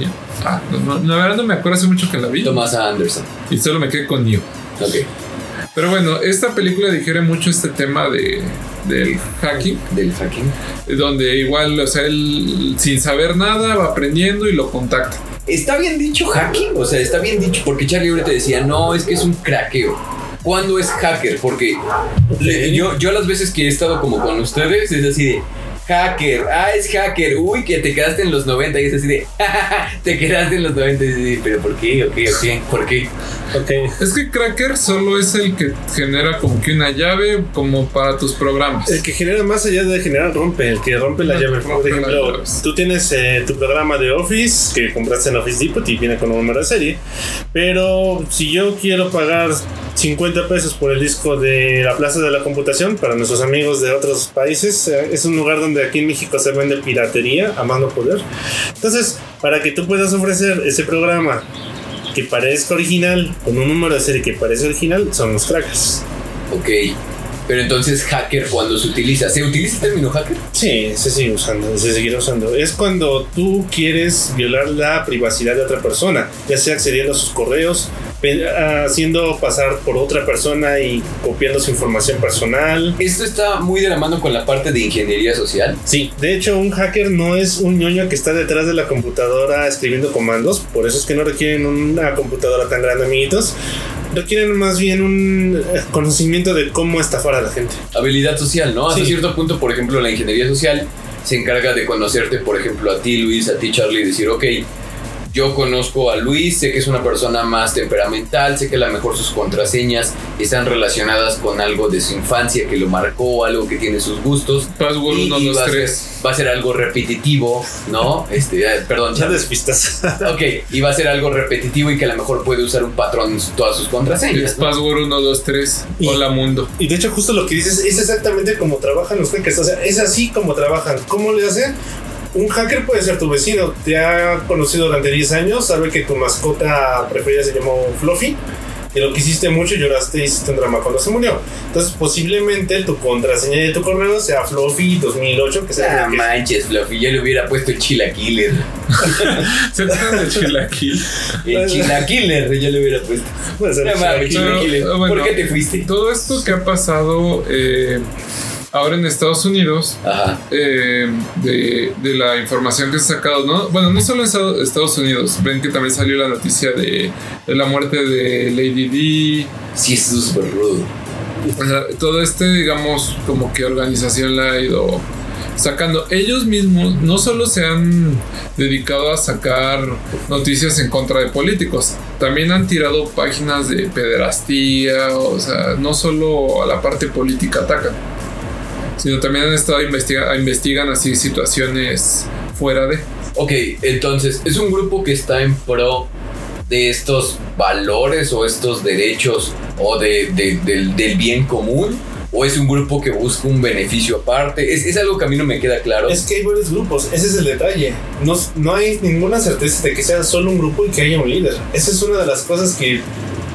Ah, 0.45 0.61
no, 0.71 0.99
no, 0.99 1.07
la 1.07 1.15
verdad 1.23 1.37
no 1.37 1.43
me 1.43 1.53
acuerdo 1.55 1.77
hace 1.77 1.87
mucho 1.87 2.09
que 2.11 2.17
la 2.17 2.27
vi. 2.27 2.43
Thomas 2.43 2.73
A. 2.75 2.89
Anderson. 2.89 3.23
Y 3.49 3.57
solo 3.57 3.79
me 3.79 3.89
quedé 3.89 4.05
con 4.05 4.23
Neo. 4.29 4.41
Ok. 4.81 4.95
Pero 5.79 5.91
bueno, 5.91 6.21
esta 6.21 6.53
película 6.53 6.91
digiere 6.91 7.21
mucho 7.21 7.49
este 7.49 7.69
tema 7.69 8.09
de, 8.09 8.41
del 8.83 9.17
hacking, 9.39 9.79
Del 9.91 10.11
hacking. 10.11 10.51
donde 10.97 11.37
igual, 11.37 11.79
o 11.79 11.87
sea, 11.87 12.01
él 12.03 12.75
sin 12.77 12.99
saber 12.99 13.37
nada 13.37 13.75
va 13.77 13.85
aprendiendo 13.85 14.45
y 14.49 14.51
lo 14.51 14.69
contacta. 14.71 15.15
¿Está 15.47 15.77
bien 15.77 15.97
dicho 15.97 16.25
hacking? 16.27 16.71
O 16.75 16.83
sea, 16.83 16.99
está 16.99 17.19
bien 17.19 17.39
dicho 17.39 17.61
porque 17.63 17.87
Charlie 17.87 18.09
ahorita 18.09 18.29
decía, 18.29 18.59
no, 18.59 18.93
es 18.93 19.03
que 19.05 19.13
es 19.13 19.23
un 19.23 19.31
craqueo. 19.35 19.97
¿Cuándo 20.43 20.77
es 20.79 20.87
hacker? 20.89 21.37
Porque 21.37 21.77
le- 22.41 22.73
yo, 22.75 22.97
yo 22.97 23.13
las 23.13 23.25
veces 23.25 23.51
que 23.51 23.63
he 23.63 23.67
estado 23.69 24.01
como 24.01 24.19
con 24.21 24.37
ustedes 24.41 24.91
es 24.91 25.05
así 25.05 25.25
de 25.27 25.41
hacker, 25.87 26.43
ah, 26.53 26.71
es 26.75 26.91
hacker, 26.91 27.37
uy, 27.37 27.63
que 27.63 27.77
te 27.79 27.95
quedaste 27.95 28.21
en 28.23 28.31
los 28.31 28.45
90 28.45 28.79
y 28.81 28.85
es 28.85 28.93
así 28.95 29.07
de, 29.07 29.25
te 30.03 30.17
quedaste 30.19 30.57
en 30.57 30.63
los 30.63 30.75
90 30.75 31.03
y 31.03 31.07
es 31.07 31.13
así 31.13 31.23
de, 31.23 31.39
pero 31.43 31.59
¿por 31.61 31.75
qué? 31.77 32.03
¿O 32.03 32.11
qué? 32.11 32.29
¿O 32.29 32.33
qué? 32.41 32.61
¿Por 32.69 32.85
qué? 32.85 33.09
Ok. 33.55 33.71
Es 34.01 34.13
que 34.13 34.29
Cracker 34.29 34.77
solo 34.77 35.19
es 35.19 35.33
el 35.35 35.55
que 35.55 35.73
genera 35.95 36.37
como 36.37 36.61
que 36.61 36.73
una 36.73 36.91
llave 36.91 37.43
como 37.53 37.87
para 37.87 38.17
tus 38.17 38.33
programas. 38.33 38.89
El 38.89 39.01
que 39.01 39.11
genera 39.11 39.43
más 39.43 39.65
allá 39.65 39.83
de 39.83 39.99
generar 40.01 40.33
rompe, 40.33 40.69
el 40.69 40.81
que 40.81 40.97
rompe 40.97 41.23
la 41.23 41.35
No, 41.35 41.39
llave. 41.41 41.59
rompe 41.59 41.89
Por 41.89 41.89
ejemplo, 41.89 42.43
tú 42.63 42.75
tienes 42.75 43.11
eh, 43.11 43.43
tu 43.45 43.55
programa 43.57 43.97
de 43.97 44.11
Office 44.11 44.73
que 44.73 44.93
compraste 44.93 45.29
en 45.29 45.37
Office 45.37 45.63
Depot 45.65 45.87
y 45.87 45.97
viene 45.97 46.17
con 46.17 46.31
un 46.31 46.37
número 46.37 46.59
de 46.59 46.65
serie. 46.65 46.97
Pero 47.53 48.23
si 48.29 48.51
yo 48.51 48.75
quiero 48.75 49.09
pagar 49.09 49.49
50 49.95 50.47
pesos 50.47 50.73
por 50.73 50.91
el 50.91 50.99
disco 50.99 51.37
de 51.37 51.81
la 51.83 51.97
Plaza 51.97 52.19
de 52.19 52.31
la 52.31 52.43
Computación, 52.43 52.95
para 52.97 53.15
nuestros 53.15 53.41
amigos 53.41 53.81
de 53.81 53.91
otros 53.91 54.31
países, 54.33 54.87
eh, 54.87 55.09
es 55.11 55.25
un 55.25 55.35
lugar 55.35 55.59
donde 55.59 55.83
aquí 55.83 55.99
en 55.99 56.07
México 56.07 56.37
se 56.39 56.51
vende 56.51 56.77
piratería 56.77 57.53
a 57.57 57.63
mano 57.63 57.89
poder. 57.89 58.19
Entonces, 58.75 59.19
para 59.41 59.61
que 59.61 59.71
tú 59.71 59.87
puedas 59.87 60.13
ofrecer 60.13 60.61
ese 60.65 60.83
programa 60.83 61.43
que 62.13 62.23
parezca 62.23 62.73
original, 62.73 63.35
con 63.43 63.57
un 63.57 63.67
número 63.67 63.95
de 63.95 64.01
serie 64.01 64.21
que 64.21 64.33
parece 64.33 64.65
original, 64.65 65.09
son 65.13 65.33
los 65.33 65.45
crackers. 65.45 66.03
Ok. 66.51 66.69
Pero 67.47 67.61
entonces 67.61 68.03
hacker 68.03 68.47
cuando 68.47 68.77
se 68.77 68.89
utiliza, 68.89 69.27
¿se 69.27 69.43
utiliza 69.43 69.77
el 69.77 69.81
término 69.81 70.11
hacker? 70.11 70.37
Sí, 70.51 70.91
se 70.95 71.09
sigue 71.09 71.31
usando, 71.31 71.75
se 71.79 71.93
seguirá 71.93 72.19
usando. 72.19 72.55
Es 72.55 72.73
cuando 72.73 73.27
tú 73.33 73.65
quieres 73.71 74.33
violar 74.37 74.69
la 74.69 75.03
privacidad 75.03 75.55
de 75.55 75.63
otra 75.63 75.81
persona, 75.81 76.29
ya 76.47 76.57
sea 76.57 76.75
accediendo 76.75 77.13
a 77.13 77.15
sus 77.15 77.31
correos, 77.31 77.89
haciendo 78.85 79.37
pasar 79.39 79.79
por 79.79 79.97
otra 79.97 80.25
persona 80.25 80.79
y 80.79 81.01
copiando 81.23 81.59
su 81.59 81.71
información 81.71 82.19
personal. 82.19 82.95
Esto 82.99 83.23
está 83.23 83.59
muy 83.59 83.81
de 83.81 83.89
la 83.89 83.97
mano 83.97 84.19
con 84.19 84.33
la 84.33 84.45
parte 84.45 84.71
de 84.71 84.79
ingeniería 84.81 85.33
social. 85.35 85.77
Sí, 85.85 86.11
de 86.19 86.35
hecho 86.35 86.57
un 86.57 86.71
hacker 86.71 87.11
no 87.11 87.35
es 87.35 87.57
un 87.59 87.77
ñoño 87.79 88.09
que 88.09 88.15
está 88.15 88.33
detrás 88.33 88.65
de 88.67 88.73
la 88.73 88.87
computadora 88.87 89.67
escribiendo 89.67 90.11
comandos, 90.11 90.59
por 90.73 90.87
eso 90.87 90.97
es 90.97 91.05
que 91.05 91.15
no 91.15 91.23
requieren 91.23 91.65
una 91.65 92.13
computadora 92.15 92.67
tan 92.69 92.81
grande, 92.81 93.05
amiguitos. 93.05 93.55
Requieren 94.13 94.57
más 94.57 94.79
bien 94.79 95.03
un 95.03 95.61
eh, 95.75 95.81
conocimiento 95.91 96.55
de 96.55 96.69
cómo 96.71 96.99
estafar 96.99 97.35
a 97.35 97.41
la 97.41 97.51
gente. 97.51 97.73
habilidad 97.93 98.37
social, 98.37 98.73
¿no? 98.73 98.89
Hasta 98.89 99.01
Sí. 99.01 99.05
cierto 99.07 99.35
punto, 99.35 99.59
por 99.59 99.71
ejemplo, 99.71 100.01
la 100.01 100.09
ingeniería 100.09 100.47
social 100.47 100.87
se 101.23 101.35
encarga 101.37 101.73
de 101.73 101.85
conocerte, 101.85 102.39
por 102.39 102.59
ejemplo, 102.59 102.91
a 102.91 102.99
ti, 103.01 103.17
Luis, 103.17 103.47
a 103.49 103.57
ti, 103.59 103.71
Charlie, 103.71 104.01
y 104.01 104.05
decir, 104.05 104.27
ok, 104.29 104.43
yo 105.33 105.53
conozco 105.55 106.09
a 106.11 106.15
Luis, 106.15 106.57
sé 106.59 106.71
que 106.71 106.79
es 106.79 106.87
una 106.87 107.03
persona 107.03 107.43
más 107.43 107.73
temperamental, 107.73 108.57
sé 108.57 108.69
que 108.69 108.75
a 108.75 108.79
lo 108.79 108.87
mejor 108.89 109.15
sus 109.17 109.29
contraseñas 109.31 110.13
están 110.39 110.65
relacionadas 110.65 111.35
con 111.35 111.61
algo 111.61 111.87
de 111.89 112.01
su 112.01 112.13
infancia 112.15 112.67
que 112.67 112.77
lo 112.77 112.87
marcó, 112.87 113.45
algo 113.45 113.67
que 113.67 113.77
tiene 113.77 113.99
sus 113.99 114.21
gustos. 114.21 114.67
Password 114.77 115.17
Y- 115.17 115.25
1, 115.27 115.39
y 115.39 115.45
2, 115.47 115.57
va, 115.57 115.61
a 115.61 115.65
ser, 115.65 115.73
3. 115.73 116.09
va 116.25 116.31
a 116.31 116.33
ser 116.33 116.47
algo 116.47 116.73
repetitivo, 116.73 117.65
¿no? 117.91 118.27
Este, 118.31 118.63
perdón, 118.87 119.15
Ya 119.15 119.27
despistas. 119.29 120.01
Ok, 120.33 120.41
y 120.71 120.81
va 120.81 120.89
a 120.89 120.93
ser 120.93 121.07
algo 121.07 121.29
repetitivo 121.29 121.91
y 121.91 121.97
que 121.97 122.05
a 122.05 122.09
lo 122.09 122.15
mejor 122.15 122.43
puede 122.43 122.63
usar 122.63 122.83
un 122.83 122.91
patrón 122.91 123.33
en 123.33 123.39
todas 123.55 123.77
sus 123.77 123.87
contraseñas. 123.87 124.57
¿no? 124.57 124.65
Password 124.65 125.03
1, 125.03 125.21
2, 125.21 125.43
3. 125.43 125.85
Y- 125.99 126.07
Hola 126.07 126.29
mundo. 126.29 126.67
Y 126.79 126.87
de 126.87 126.95
hecho, 126.95 127.11
justo 127.11 127.33
lo 127.33 127.45
que 127.45 127.55
dices 127.55 127.79
es 127.85 127.97
exactamente 127.99 128.57
como 128.57 128.77
trabajan 128.77 129.19
los 129.19 129.31
hackers. 129.31 129.59
O 129.59 129.63
sea, 129.63 129.83
es 129.83 129.99
así 129.99 130.29
como 130.29 130.53
trabajan. 130.53 130.97
¿Cómo 131.07 131.31
le 131.33 131.47
hacen? 131.47 131.75
Un 132.33 132.47
hacker 132.47 132.85
puede 132.85 133.01
ser 133.01 133.17
tu 133.17 133.29
vecino. 133.29 133.73
Te 133.83 133.97
ha 133.97 134.39
conocido 134.47 134.87
durante 134.87 135.11
10 135.11 135.31
años. 135.33 135.65
Sabe 135.67 135.89
que 135.89 136.01
tu 136.01 136.15
mascota 136.15 137.07
preferida 137.11 137.43
se 137.43 137.53
llamó 137.53 137.87
Fluffy. 137.99 138.35
Que 138.93 138.99
lo 139.01 139.13
quisiste 139.13 139.49
mucho 139.49 139.75
y 139.75 139.77
lloraste 139.77 140.17
y 140.17 140.23
hiciste 140.23 140.49
un 140.49 140.57
drama 140.57 140.79
cuando 140.79 140.99
se 140.99 141.11
murió. 141.11 141.39
Entonces, 141.67 141.91
posiblemente 141.91 142.83
tu 142.83 142.97
contraseña 142.97 143.57
de 143.57 143.69
tu 143.71 143.83
correo 143.83 144.19
sea 144.19 144.43
Fluffy 144.45 144.97
2008. 144.97 145.67
Que 145.67 145.73
sea 145.73 146.05
Ah, 146.05 146.09
manches, 146.09 146.65
Fluffy, 146.65 146.99
yo 146.99 147.11
le 147.11 147.21
hubiera 147.21 147.47
puesto 147.47 147.69
el 147.69 147.77
chilaquiler. 147.77 148.51
Se 149.73 149.85
trata 149.85 150.23
de 150.23 150.27
chilaquil. 150.27 150.99
El 151.45 151.69
chilaquiler, 151.69 152.51
yo 152.59 152.69
le 152.71 152.79
hubiera 152.79 153.01
puesto. 153.03 153.27
No 153.59 154.27
chilaquiler. 154.27 154.83
bueno, 154.97 155.07
¿Por 155.07 155.23
qué 155.23 155.33
te 155.33 155.47
fuiste? 155.47 155.79
Todo 155.85 156.11
esto 156.11 156.43
que 156.43 156.51
ha 156.51 156.63
pasado 156.63 157.45
eh, 157.47 157.99
ahora 158.71 158.95
en 158.95 159.05
Estados 159.05 159.45
Unidos, 159.45 159.97
eh, 160.51 161.09
de, 161.43 161.93
de 162.01 162.13
la 162.15 162.37
información 162.37 162.91
que 162.91 162.99
se 162.99 163.13
ha 163.13 163.15
sacado, 163.17 163.45
¿no? 163.45 163.69
Bueno, 163.69 163.91
no 163.91 164.01
solo 164.01 164.21
en 164.21 164.25
Estado- 164.27 164.61
Estados 164.61 164.97
Unidos, 164.97 165.37
ven 165.43 165.61
que 165.61 165.69
también 165.69 165.93
salió 165.93 166.17
la 166.17 166.27
noticia 166.27 166.71
de, 166.71 167.11
de 167.47 167.55
la 167.55 167.65
muerte 167.65 168.03
de 168.03 168.51
Lady 168.51 168.87
D. 168.89 169.47
Sí, 169.75 169.93
es 169.93 170.01
súper 170.05 170.51
rudo. 170.51 170.83
O 171.57 171.65
sea, 171.65 171.83
todo 171.97 172.21
este, 172.21 172.51
digamos, 172.53 173.15
como 173.25 173.53
que 173.53 173.63
organización 173.65 174.35
la 174.35 174.51
ha 174.53 174.59
ido 174.59 174.99
sacando. 175.55 176.05
Ellos 176.09 176.45
mismos 176.45 176.95
no 177.01 177.17
solo 177.17 177.45
se 177.45 177.65
han 177.65 178.11
dedicado 178.57 179.11
a 179.11 179.17
sacar 179.17 179.81
noticias 180.29 180.79
en 180.79 180.89
contra 180.89 181.19
de 181.21 181.27
políticos, 181.27 181.95
también 182.19 182.51
han 182.51 182.67
tirado 182.67 183.05
páginas 183.09 183.67
de 183.69 183.83
pederastía, 183.87 185.09
o 185.17 185.39
sea, 185.39 185.75
no 185.79 185.93
solo 185.93 186.61
a 186.63 186.65
la 186.65 186.81
parte 186.81 187.07
política 187.07 187.61
atacan. 187.61 187.91
Sino 188.99 189.19
también 189.19 189.45
han 189.47 189.53
estado 189.53 189.81
investiga 189.81 190.35
investigan 190.35 190.89
así 190.89 191.15
situaciones 191.15 192.25
fuera 192.57 192.85
de. 192.87 192.99
Ok, 193.35 193.51
entonces 193.81 194.41
es 194.45 194.57
un 194.57 194.71
grupo 194.71 195.03
que 195.03 195.13
está 195.13 195.41
en 195.41 195.55
pro 195.55 196.07
de 196.69 196.89
estos 196.89 197.37
valores 197.57 198.31
o 198.33 198.45
estos 198.45 198.83
derechos 198.83 199.53
o 199.79 199.97
de, 199.97 200.31
de- 200.33 200.57
del, 200.63 200.95
del 200.95 201.17
bien 201.17 201.45
común 201.45 201.97
o 202.31 202.45
es 202.45 202.57
un 202.59 202.67
grupo 202.67 203.01
que 203.01 203.09
busca 203.09 203.47
un 203.47 203.59
beneficio 203.61 204.17
aparte. 204.17 204.71
Es, 204.71 204.85
es 204.85 204.95
algo 204.97 205.17
que 205.17 205.25
a 205.25 205.27
mí 205.27 205.35
no 205.35 205.45
me 205.45 205.59
queda 205.59 205.81
claro. 205.81 206.09
Es 206.09 206.23
que 206.23 206.35
hay 206.35 206.43
varios 206.43 206.69
grupos, 206.69 207.07
ese 207.11 207.25
es 207.27 207.35
el 207.37 207.45
detalle. 207.45 207.93
No, 208.23 208.37
no 208.55 208.75
hay 208.75 208.99
ninguna 209.01 209.39
certeza 209.39 209.81
de 209.83 209.93
que 209.95 210.03
sea 210.03 210.23
solo 210.23 210.51
un 210.51 210.59
grupo 210.59 210.85
y 210.85 210.89
que 210.89 211.01
haya 211.01 211.19
un 211.19 211.27
líder. 211.29 211.55
Esa 211.73 211.89
es 211.89 212.01
una 212.03 212.19
de 212.19 212.27
las 212.27 212.43
cosas 212.43 212.73
que 212.75 213.01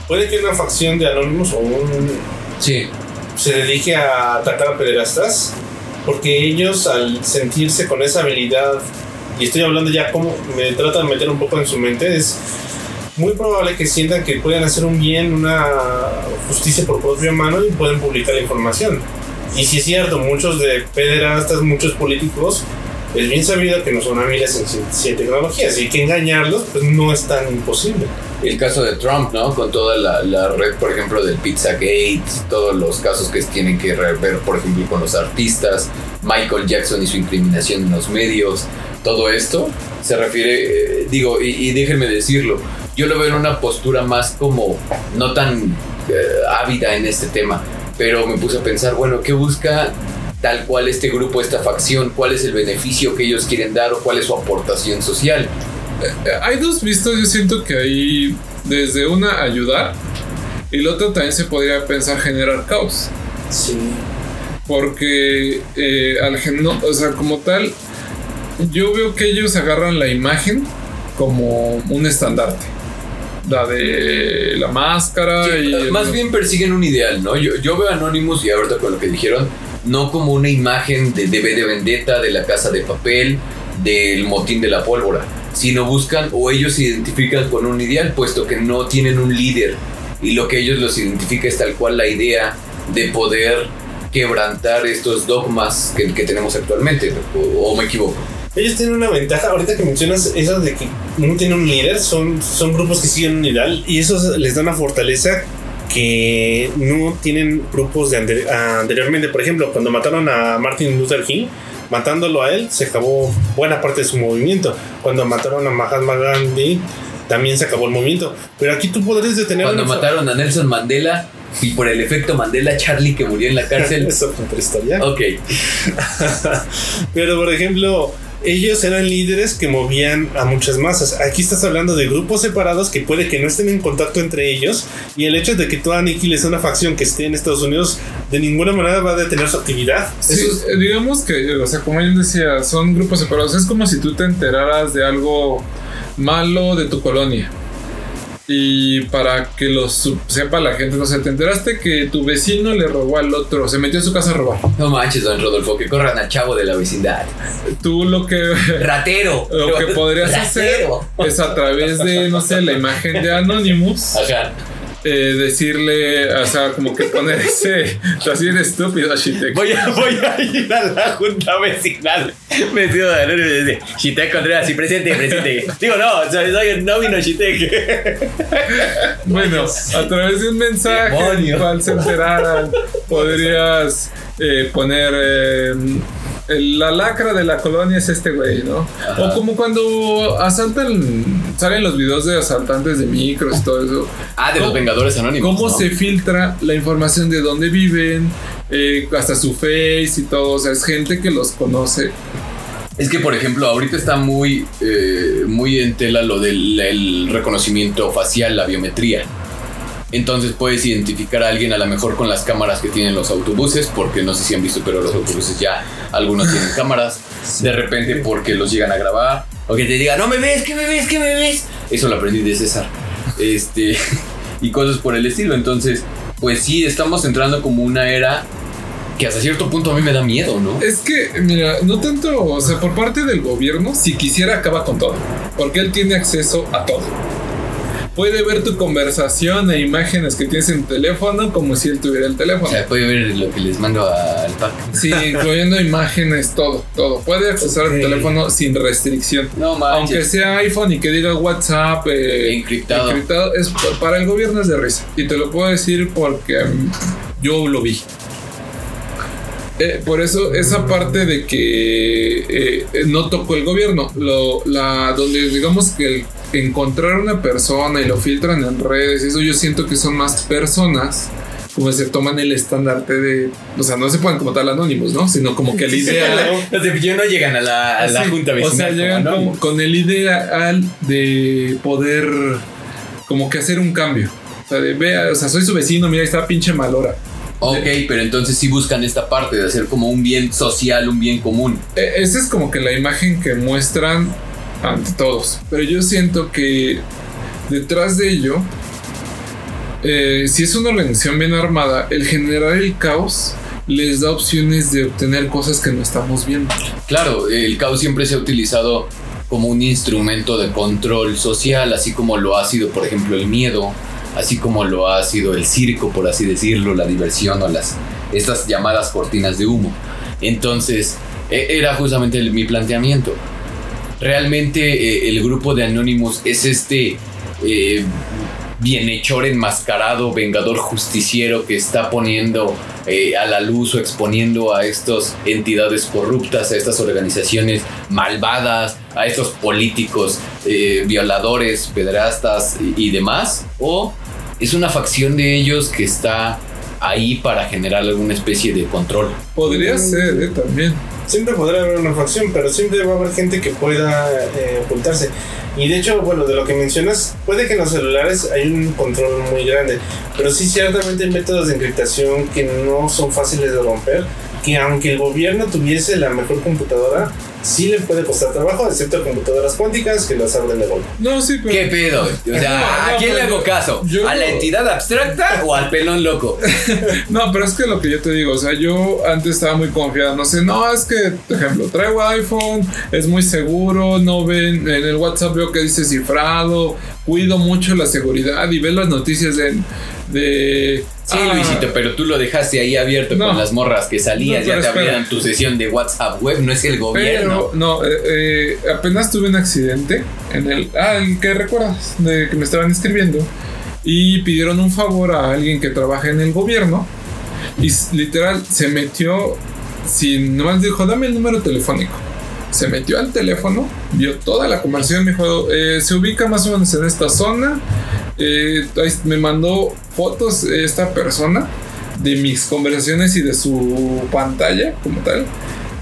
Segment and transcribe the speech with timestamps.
[0.09, 2.11] puede que una facción de Anonymous o un
[2.59, 2.87] Sí,
[3.37, 5.53] se dedique a atacar a pederastas,
[6.07, 8.81] porque ellos al sentirse con esa habilidad,
[9.38, 12.38] y estoy hablando ya como me tratan de meter un poco en su mente, es
[13.16, 15.66] muy probable que sientan que pueden hacer un bien, una
[16.49, 19.01] justicia por propia mano y pueden publicar la información.
[19.57, 22.64] Y si es cierto, muchos de pederastas, muchos políticos,
[23.14, 27.48] es bien sabido que son hábiles en tecnología, así que engañarlos pues no es tan
[27.48, 28.07] imposible.
[28.42, 29.55] el caso de Trump, ¿no?
[29.55, 33.94] Con toda la, la red, por ejemplo, del Pizzagate, todos los casos que tienen que
[33.94, 35.88] ver, por ejemplo, con los artistas,
[36.22, 38.66] Michael Jackson y su incriminación en los medios,
[39.03, 39.68] todo esto
[40.03, 42.59] se refiere, eh, digo, y, y déjenme decirlo,
[42.96, 44.79] yo lo veo en una postura más como
[45.16, 45.74] no tan
[46.09, 46.14] eh,
[46.62, 47.62] ávida en este tema,
[47.96, 49.92] pero me puse a pensar, bueno, ¿qué busca
[50.45, 52.11] tal cual este grupo, esta facción?
[52.15, 55.49] ¿Cuál es el beneficio que ellos quieren dar o cuál es su aportación social?
[56.03, 59.95] Eh, Hay dos vistas, yo siento que hay desde una ayudar
[60.71, 63.09] y la otra también se podría pensar generar caos.
[63.49, 63.79] Sí.
[64.67, 67.73] Porque eh, al no, o sea, como tal,
[68.71, 70.65] yo veo que ellos agarran la imagen
[71.17, 72.67] como un estandarte.
[73.49, 75.73] La de la máscara Sí, y.
[75.75, 77.35] el- más bien persiguen un ideal, ¿no?
[77.37, 79.49] Yo, yo veo Anonymous y ahorita con lo que dijeron,
[79.85, 83.38] no como una imagen de DB de Vendetta, de la casa de papel,
[83.83, 88.47] del motín de la pólvora, sino buscan o ellos se identifican con un ideal, puesto
[88.47, 89.77] que no tienen un líder
[90.23, 92.57] y lo que ellos los identifica es tal cual la idea
[92.94, 93.66] de poder
[94.12, 98.16] quebrantar estos dogmas que, tenemos actualmente, o, o me equivoco.
[98.57, 100.87] Ellos tienen una ventaja, ahorita que mencionas eso de que
[101.18, 104.62] no tienen un líder, son, son grupos que siguen un ideal y eso les da
[104.62, 105.42] una fortaleza
[105.95, 109.29] que no tienen grupos de ante- anteriormente.
[109.29, 111.47] Por ejemplo, cuando mataron a Martin Luther King,
[111.91, 114.77] matándolo a él, se acabó buena parte de su movimiento.
[115.03, 116.81] Cuando mataron a Mahatma Gandhi,
[117.29, 118.35] también se acabó el movimiento.
[118.59, 121.29] Pero aquí tú podrías detener Cuando mataron a Nelson Mandela
[121.63, 124.07] y por el efecto Mandela Charlie que murió en la cárcel.
[124.09, 124.99] Eso es otra historia.
[125.05, 125.21] Ok,
[127.15, 128.13] Pero por ejemplo,
[128.45, 131.19] ellos eran líderes que movían a muchas masas.
[131.21, 134.87] Aquí estás hablando de grupos separados que puede que no estén en contacto entre ellos.
[135.17, 137.99] Y el hecho de que tú aniquiles una facción que esté en Estados Unidos
[138.31, 140.11] de ninguna manera va a detener su actividad.
[140.21, 143.55] Sí, Eso es- eh, digamos que, o sea, como él decía, son grupos separados.
[143.55, 145.63] Es como si tú te enteraras de algo
[146.17, 147.51] malo de tu colonia.
[148.47, 152.87] Y para que lo sepa la gente, no sé, te enteraste que tu vecino le
[152.89, 154.59] robó al otro, se metió a su casa a robar.
[154.79, 157.25] no manches, don Rodolfo, que corran al chavo de la vecindad.
[157.83, 159.49] Tú lo que Ratero.
[159.51, 160.87] Lo que podrías hacer
[161.19, 164.53] es a través de, no sé, la imagen de Anonymous, Ajá.
[165.05, 167.99] Eh, decirle, o sea, como que poner ese,
[168.33, 169.55] así de estúpido, Shitek.
[169.55, 172.33] Voy a, voy a ir a la junta vecinal
[172.73, 175.67] metido de anónimo y decir, Shitek Contreras, sí, presente, presente.
[175.81, 178.31] Digo, no, soy, soy no vino Shitek.
[179.27, 182.71] Bueno, a través de un mensaje el cual se enteraran,
[183.09, 185.75] podrías eh, poner eh,
[186.49, 188.87] el- la lacra de la colonia es este güey, ¿no?
[189.09, 189.23] Ajá.
[189.25, 191.25] O como cuando asaltan,
[191.57, 194.09] salen los videos de asaltantes de micros y todo eso.
[194.37, 195.55] Ah, de los ¿Cómo- Vengadores Anónimos.
[195.57, 195.77] ¿Cómo ¿no?
[195.79, 198.31] se filtra la información de dónde viven?
[198.71, 200.53] eh, hasta su face y todo.
[200.53, 202.11] O sea, es gente que los conoce.
[202.97, 208.11] Es que, por ejemplo, ahorita está muy, eh, muy en tela lo del el reconocimiento
[208.11, 209.25] facial, la biometría.
[210.14, 213.90] Entonces puedes identificar a alguien a lo mejor con las cámaras que tienen los autobuses,
[213.92, 217.18] porque no sé si han visto, pero los autobuses ya algunos tienen cámaras.
[217.61, 219.44] De repente porque los llegan a grabar.
[219.66, 221.64] O que te diga, no me ves, que me ves, que me ves.
[221.90, 222.87] Eso lo aprendí de César.
[223.40, 223.98] Este,
[224.61, 225.53] y cosas por el estilo.
[225.57, 226.05] Entonces,
[226.38, 228.44] pues sí, estamos entrando como una era
[229.18, 230.81] que hasta cierto punto a mí me da miedo, ¿no?
[230.81, 234.96] Es que, mira, no tanto, o sea, por parte del gobierno, si quisiera acaba con
[234.96, 235.16] todo.
[235.57, 237.03] Porque él tiene acceso a todo.
[238.14, 242.27] Puede ver tu conversación e imágenes que tienes en tu teléfono como si él tuviera
[242.27, 242.68] el O teléfono.
[242.70, 244.72] sea, puede ver lo que les mando al pack.
[244.94, 247.20] Sí, incluyendo imágenes, todo, todo.
[247.22, 248.00] Puede accesar a tu Ok.
[248.03, 249.48] teléfono sin restricción.
[249.57, 250.31] No Aunque manches.
[250.31, 253.11] sea iPhone y que diga WhatsApp eh, Encriptado.
[253.11, 255.05] encriptado, es, para el gobierno es de risa.
[255.16, 256.90] Y te lo puedo decir porque mm,
[257.42, 258.00] yo lo vi.
[259.81, 265.12] Eh, por eso esa parte de que eh, eh, no tocó el gobierno, lo, la,
[265.16, 266.24] donde digamos que el-
[266.62, 271.29] encontrar una persona y lo filtran en redes, eso yo siento que son más personas
[271.75, 275.27] como se toman el estandarte de, o sea, no se pueden como tal anónimos, ¿no?
[275.27, 276.38] Sino como que el ideal...
[276.71, 278.73] Los de Pillón no llegan a la, a la Sí, junta vecinal.
[278.73, 282.29] O sea, llegan como como- con el ideal de poder
[283.27, 284.31] como que hacer un cambio.
[284.64, 287.17] O sea, de vea, o sea, soy su vecino, mira, ahí está pinche malora.
[287.59, 291.40] Ok, pero entonces sí buscan esta parte de hacer como un bien social, un bien
[291.40, 291.79] común.
[291.97, 294.29] E- Esa es como que la imagen que muestran
[294.85, 295.61] ante todos.
[295.70, 297.01] Pero yo siento que
[297.70, 298.57] detrás de ello,
[300.03, 303.55] eh, si es una organización bien armada, el generar el caos
[303.87, 306.73] les da opciones de obtener cosas que no estamos viendo.
[307.07, 309.09] Claro, el caos siempre se ha utilizado
[309.49, 313.92] como un instrumento de control social, así como lo ha sido, por ejemplo, el miedo,
[314.37, 317.97] así como lo ha sido el circo, por así decirlo, la diversión o las
[318.33, 319.92] estas llamadas cortinas de humo.
[320.40, 321.16] Entonces,
[321.51, 323.35] e- era justamente mi planteamiento.
[324.25, 327.19] Realmente eh, el grupo de Anonymous es este
[327.63, 328.05] eh,
[328.81, 335.37] bienhechor enmascarado, vengador justiciero que está poniendo eh, a la luz o exponiendo a estas
[335.45, 344.15] entidades corruptas, a estas organizaciones malvadas, a estos políticos violadores, pedrastas y, demás, o
[344.59, 346.59] es una facción de ellos que está
[346.99, 349.29] ahí para generar alguna especie de control.
[349.55, 350.95] Podría ser, también.
[351.27, 355.31] Siempre podrá haber una facción, pero siempre va a haber gente que pueda eh, ocultarse.
[355.77, 358.93] Y de hecho, bueno, de lo que mencionas, puede que en los celulares hay un
[358.93, 359.99] control muy grande,
[360.37, 364.25] pero sí ciertamente hay métodos de encriptación que no son fáciles de romper,
[364.65, 367.33] que aunque el gobierno tuviese la mejor computadora,
[367.64, 371.07] sí le puede costar trabajo, excepto computadoras cuánticas que las abren de golpe.
[371.18, 371.74] No, sí, pero.
[371.74, 372.22] ¿Qué pedo?
[372.22, 372.27] O
[372.61, 374.03] sea, ¿a No, quién le hago caso?
[374.07, 376.59] yo- ¿A la entidad abstracta o al pelón loco?
[377.31, 379.88] No, pero es que lo que yo te digo, o sea, yo antes estaba muy
[379.88, 384.87] confiado, no sé, no, es que, por ejemplo, traigo iPhone, es muy seguro, no ven,
[384.88, 389.57] en el WhatsApp veo que dice cifrado, cuido mucho la seguridad y ves las noticias
[389.57, 389.74] de...
[390.29, 393.49] de Sí, ah, Luisito, pero tú lo dejaste ahí abierto No.
[393.49, 396.71] con las morras que salías, No, ya te abrieron tu sesión de WhatsApp web, no
[396.71, 397.69] es el gobierno.
[397.69, 400.91] Pero, no, eh, eh, apenas tuve un accidente en el...
[400.95, 403.39] Ah, el que recuerdas, de que me estaban escribiendo.
[404.05, 407.07] Y pidieron un favor a alguien que trabaja en el gobierno.
[407.81, 409.57] Y literal se metió,
[410.07, 412.13] sin nomás dijo, dame el número telefónico.
[412.75, 416.73] Se metió al teléfono, vio toda la conversación, me dijo, eh, se ubica más o
[416.73, 417.81] menos en esta zona.
[418.37, 421.69] Eh, ahí me mandó fotos esta persona
[422.21, 425.47] de mis conversaciones y de su pantalla como tal.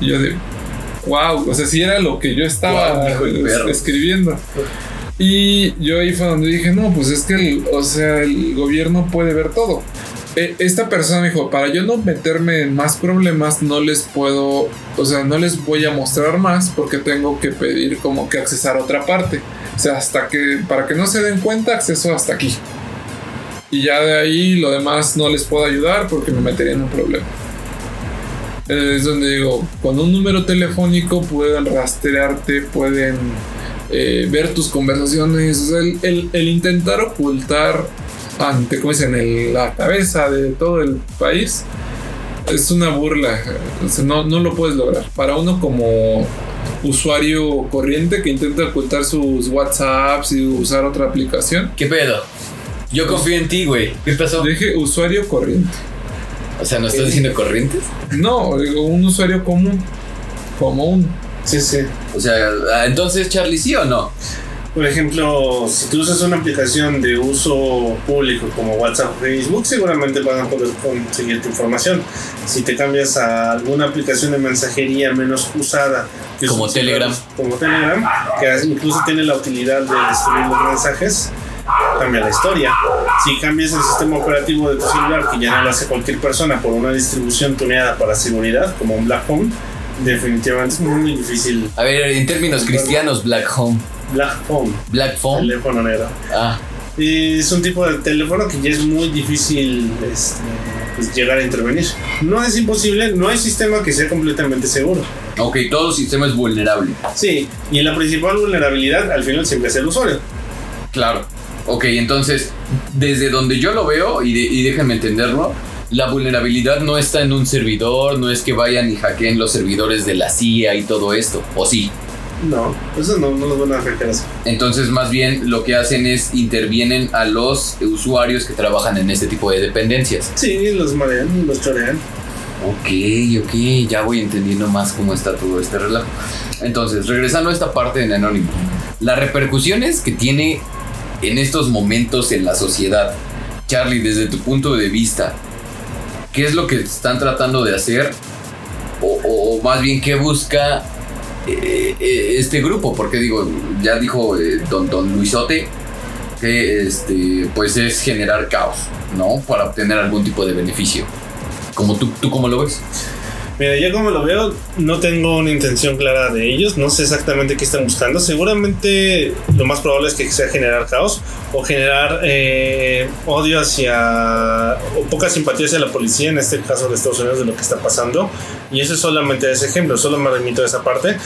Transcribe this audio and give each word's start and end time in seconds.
Y 0.00 0.06
yo 0.06 0.18
de, 0.18 0.34
wow, 1.06 1.46
o 1.46 1.54
sea, 1.54 1.66
si 1.66 1.82
era 1.82 1.98
lo 1.98 2.18
que 2.18 2.34
yo 2.34 2.44
estaba 2.44 3.06
escribiendo. 3.68 4.38
Y 5.18 5.74
yo 5.78 6.00
ahí 6.00 6.14
fue 6.14 6.26
donde 6.26 6.48
dije, 6.48 6.72
no, 6.72 6.90
pues 6.94 7.10
es 7.10 7.22
que, 7.24 7.34
el, 7.34 7.64
o 7.70 7.82
sea, 7.82 8.22
el 8.22 8.54
gobierno 8.54 9.08
puede 9.12 9.34
ver 9.34 9.50
todo. 9.50 9.82
E- 10.36 10.54
Esta 10.58 10.88
persona 10.88 11.20
me 11.20 11.28
dijo, 11.28 11.50
para 11.50 11.68
yo 11.72 11.82
no 11.82 11.96
meterme 11.98 12.62
en 12.62 12.74
más 12.74 12.96
problemas, 12.96 13.62
no 13.62 13.80
les 13.80 14.02
puedo, 14.02 14.68
o 14.96 15.04
sea, 15.04 15.24
no 15.24 15.38
les 15.38 15.62
voy 15.64 15.84
a 15.84 15.90
mostrar 15.90 16.38
más 16.38 16.70
porque 16.74 16.98
tengo 16.98 17.38
que 17.38 17.50
pedir 17.50 17.98
como 17.98 18.28
que 18.28 18.38
accesar 18.38 18.76
a 18.76 18.82
otra 18.82 19.04
parte. 19.04 19.40
O 19.76 19.78
sea, 19.78 19.96
hasta 19.98 20.28
que, 20.28 20.60
para 20.68 20.86
que 20.86 20.94
no 20.94 21.06
se 21.06 21.22
den 21.22 21.40
cuenta, 21.40 21.74
acceso 21.74 22.14
hasta 22.14 22.34
aquí. 22.34 22.54
Y 23.70 23.82
ya 23.84 24.00
de 24.00 24.18
ahí 24.20 24.56
lo 24.56 24.70
demás 24.70 25.16
no 25.16 25.28
les 25.28 25.44
puedo 25.44 25.64
ayudar 25.64 26.06
porque 26.08 26.30
me 26.30 26.40
metería 26.40 26.72
en 26.74 26.82
un 26.82 26.88
problema. 26.88 27.24
Es 28.68 29.04
donde 29.04 29.34
digo, 29.36 29.66
con 29.82 29.98
un 29.98 30.12
número 30.12 30.44
telefónico 30.46 31.20
pueden 31.22 31.66
rastrearte, 31.66 32.62
pueden 32.62 33.16
eh, 33.90 34.26
ver 34.30 34.54
tus 34.54 34.68
conversaciones. 34.68 35.70
El- 36.02 36.30
el 36.32 36.48
intentar 36.48 37.00
ocultar 37.00 37.84
ante, 38.48 38.78
como 38.80 38.92
dicen, 38.92 39.14
el- 39.14 39.52
la 39.54 39.74
cabeza 39.74 40.28
de 40.30 40.50
todo 40.50 40.80
el 40.82 40.96
país 41.18 41.64
es 42.52 42.70
una 42.70 42.88
burla. 42.90 43.38
O 43.84 43.88
sea, 43.88 44.04
no, 44.04 44.24
no 44.24 44.40
lo 44.40 44.54
puedes 44.54 44.76
lograr. 44.76 45.04
Para 45.14 45.36
uno 45.36 45.60
como 45.60 46.26
usuario 46.82 47.68
corriente 47.70 48.22
que 48.22 48.30
intenta 48.30 48.64
ocultar 48.64 49.04
sus 49.04 49.48
WhatsApps 49.48 50.32
y 50.32 50.46
usar 50.46 50.84
otra 50.84 51.06
aplicación. 51.06 51.72
¿Qué 51.76 51.86
pedo? 51.86 52.22
Yo 52.92 53.06
confío 53.06 53.36
en 53.36 53.48
ti, 53.48 53.64
güey. 53.64 53.92
¿Qué 54.04 54.12
pasó? 54.14 54.42
Dije 54.42 54.76
usuario 54.76 55.26
corriente. 55.28 55.70
O 56.60 56.64
sea, 56.64 56.78
¿no 56.78 56.88
estás 56.88 57.06
diciendo 57.06 57.32
corrientes? 57.34 57.80
No, 58.12 58.58
digo 58.58 58.82
un 58.82 59.04
usuario 59.04 59.42
común. 59.44 59.80
Común. 60.58 61.08
Sí, 61.44 61.60
sí. 61.60 61.78
O 62.14 62.20
sea, 62.20 62.34
ah, 62.74 62.86
entonces, 62.86 63.28
Charlie, 63.28 63.58
¿sí 63.58 63.74
o 63.74 63.84
no? 63.84 64.10
Por 64.74 64.86
ejemplo, 64.86 65.66
si 65.68 65.90
tú 65.90 66.00
usas 66.00 66.22
una 66.22 66.38
aplicación 66.38 67.02
de 67.02 67.18
uso 67.18 67.94
público 68.06 68.48
como 68.56 68.72
WhatsApp 68.76 69.10
o 69.18 69.20
Facebook, 69.20 69.66
seguramente 69.66 70.20
van 70.22 70.40
a 70.40 70.48
poder 70.48 70.70
conseguir 70.82 71.42
tu 71.42 71.48
información. 71.48 72.02
Si 72.46 72.62
te 72.62 72.74
cambias 72.74 73.18
a 73.18 73.52
alguna 73.52 73.84
aplicación 73.86 74.32
de 74.32 74.38
mensajería 74.38 75.12
menos 75.12 75.50
usada, 75.54 76.08
Como 76.48 76.70
Telegram. 76.70 77.14
como 77.36 77.56
Telegram, 77.56 78.02
que 78.40 78.66
incluso 78.66 78.98
tiene 79.04 79.24
la 79.24 79.36
utilidad 79.36 79.82
de 79.82 79.94
distribuir 80.08 80.46
los 80.46 80.64
mensajes, 80.64 81.30
cambia 81.98 82.20
la 82.22 82.30
historia. 82.30 82.72
Si 83.24 83.38
cambias 83.40 83.74
el 83.74 83.82
sistema 83.82 84.16
operativo 84.16 84.70
de 84.70 84.76
tu 84.76 84.86
celular, 84.88 85.28
que 85.30 85.38
ya 85.38 85.56
no 85.58 85.64
lo 85.64 85.70
hace 85.70 85.86
cualquier 85.86 86.18
persona 86.18 86.62
por 86.62 86.72
una 86.72 86.92
distribución 86.92 87.56
tuneada 87.56 87.98
para 87.98 88.14
seguridad, 88.14 88.74
como 88.78 88.94
un 88.94 89.04
Black 89.04 89.28
Home, 89.28 89.50
definitivamente 90.02 90.76
es 90.76 90.80
muy 90.80 91.14
difícil. 91.14 91.70
A 91.76 91.82
ver, 91.82 92.10
en 92.12 92.26
términos 92.26 92.64
cristianos, 92.64 93.22
Black 93.22 93.46
Home. 93.58 93.78
Black 94.12 94.42
Phone, 94.46 94.74
Black 94.88 95.16
Phone. 95.18 95.46
teléfono 95.46 95.82
negro. 95.82 96.08
Ah, 96.34 96.58
Y 96.98 97.38
es 97.38 97.50
un 97.52 97.62
tipo 97.62 97.86
de 97.86 97.98
teléfono 97.98 98.46
que 98.48 98.60
ya 98.60 98.70
es 98.70 98.80
muy 98.84 99.08
difícil 99.08 99.90
este, 100.12 100.40
pues, 100.96 101.14
llegar 101.14 101.38
a 101.38 101.42
intervenir. 101.42 101.86
No 102.20 102.42
es 102.42 102.56
imposible, 102.58 103.12
no 103.12 103.28
hay 103.28 103.38
sistema 103.38 103.82
que 103.82 103.92
sea 103.92 104.08
completamente 104.08 104.66
seguro. 104.66 105.00
ok, 105.38 105.56
todo 105.70 105.90
sistema 105.92 106.26
es 106.26 106.34
vulnerable. 106.36 106.92
Sí, 107.14 107.48
y 107.70 107.82
la 107.82 107.96
principal 107.96 108.36
vulnerabilidad 108.36 109.10
al 109.10 109.24
final 109.24 109.46
siempre 109.46 109.70
es 109.70 109.76
el 109.76 109.86
usuario. 109.86 110.20
Claro. 110.92 111.24
Ok, 111.66 111.84
entonces, 111.84 112.50
desde 112.92 113.30
donde 113.30 113.58
yo 113.58 113.72
lo 113.72 113.86
veo, 113.86 114.22
y, 114.22 114.34
de- 114.34 114.40
y 114.40 114.62
déjenme 114.64 114.94
entenderlo, 114.94 115.54
la 115.90 116.10
vulnerabilidad 116.10 116.80
no 116.80 116.98
está 116.98 117.22
en 117.22 117.32
un 117.32 117.46
servidor, 117.46 118.18
no 118.18 118.30
es 118.30 118.42
que 118.42 118.52
vayan 118.52 118.90
y 118.90 118.96
hackeen 118.96 119.38
los 119.38 119.52
servidores 119.52 120.04
de 120.04 120.14
la 120.14 120.28
CIA 120.28 120.74
y 120.74 120.82
todo 120.82 121.14
esto, 121.14 121.42
o 121.54 121.64
sí. 121.64 121.90
No, 122.42 122.74
eso 122.98 123.18
no, 123.18 123.30
no 123.30 123.46
nos 123.46 123.58
van 123.60 123.72
a 123.72 123.78
afectar 123.78 124.10
así. 124.10 124.24
Entonces, 124.44 124.88
más 124.88 125.10
bien 125.10 125.48
lo 125.48 125.62
que 125.62 125.76
hacen 125.76 126.06
es 126.06 126.34
intervienen 126.34 127.08
a 127.12 127.24
los 127.24 127.76
usuarios 127.80 128.44
que 128.44 128.54
trabajan 128.54 128.96
en 128.96 129.10
este 129.10 129.26
tipo 129.28 129.50
de 129.50 129.60
dependencias. 129.60 130.32
Sí, 130.34 130.72
los 130.72 130.94
marean, 130.94 131.46
los 131.46 131.60
chorean. 131.60 131.98
Ok, 132.64 133.44
ok, 133.44 133.88
ya 133.88 134.02
voy 134.02 134.20
entendiendo 134.20 134.68
más 134.68 134.92
cómo 134.92 135.14
está 135.14 135.36
todo 135.36 135.60
este 135.60 135.78
relajo. 135.78 136.06
Entonces, 136.60 137.06
regresando 137.06 137.50
a 137.50 137.52
esta 137.52 137.72
parte 137.72 138.02
en 138.04 138.12
Anónimo, 138.12 138.50
las 139.00 139.18
repercusiones 139.18 140.00
que 140.00 140.12
tiene 140.12 140.60
en 141.22 141.38
estos 141.38 141.68
momentos 141.68 142.32
en 142.32 142.44
la 142.44 142.54
sociedad, 142.54 143.14
Charlie, 143.66 144.00
desde 144.00 144.26
tu 144.26 144.38
punto 144.38 144.76
de 144.76 144.88
vista, 144.88 145.34
qué 146.32 146.44
es 146.44 146.54
lo 146.54 146.66
que 146.66 146.76
están 146.76 147.18
tratando 147.18 147.64
de 147.64 147.74
hacer 147.74 148.12
o, 149.00 149.20
o 149.24 149.62
más 149.62 149.80
bien 149.80 150.00
qué 150.00 150.14
busca 150.14 150.84
eh, 151.46 151.96
eh, 151.98 152.34
este 152.38 152.60
grupo, 152.60 152.94
porque 152.94 153.18
digo, 153.18 153.48
ya 153.82 153.98
dijo 153.98 154.38
eh, 154.38 154.60
don, 154.70 154.88
don 154.88 155.12
Luisote 155.12 155.66
que 156.40 156.82
este, 156.82 157.48
pues 157.54 157.76
es 157.76 158.00
generar 158.00 158.48
caos, 158.48 158.76
¿no? 159.16 159.40
Para 159.46 159.66
obtener 159.66 159.98
algún 159.98 160.24
tipo 160.24 160.44
de 160.44 160.52
beneficio. 160.52 161.04
Como 161.74 161.96
tú, 161.96 162.10
¿Tú 162.20 162.30
cómo 162.30 162.48
lo 162.48 162.64
ves? 162.64 162.80
Mira, 163.58 163.76
yo 163.76 163.92
como 163.92 164.10
lo 164.10 164.22
veo, 164.24 164.54
no 164.78 164.98
tengo 164.98 165.36
una 165.36 165.50
intención 165.50 165.96
clara 165.96 166.32
de 166.32 166.52
ellos, 166.52 166.78
no 166.78 166.88
sé 166.88 167.02
exactamente 167.02 167.56
qué 167.56 167.64
están 167.64 167.84
buscando. 167.84 168.18
Seguramente 168.18 169.34
lo 169.56 169.64
más 169.66 169.80
probable 169.80 170.08
es 170.08 170.14
que 170.14 170.30
sea 170.30 170.48
generar 170.48 170.86
caos 170.86 171.20
o 171.52 171.62
generar 171.62 172.20
eh, 172.24 173.08
odio 173.26 173.60
hacia 173.60 174.78
o 174.96 175.02
poca 175.10 175.28
simpatía 175.28 175.66
hacia 175.66 175.78
la 175.78 175.92
policía, 175.92 176.30
en 176.30 176.38
este 176.38 176.60
caso 176.60 176.88
de 176.88 176.94
Estados 176.94 177.20
Unidos, 177.20 177.40
de 177.40 177.44
lo 177.44 177.54
que 177.54 177.60
está 177.60 177.76
pasando. 177.76 178.30
Y 178.70 178.80
eso 178.80 178.94
es 178.94 179.00
solamente 179.00 179.50
ese 179.50 179.66
ejemplo, 179.66 179.96
solo 179.98 180.18
me 180.18 180.30
remito 180.30 180.62
a 180.62 180.66
esa 180.66 180.82
parte. 180.82 181.16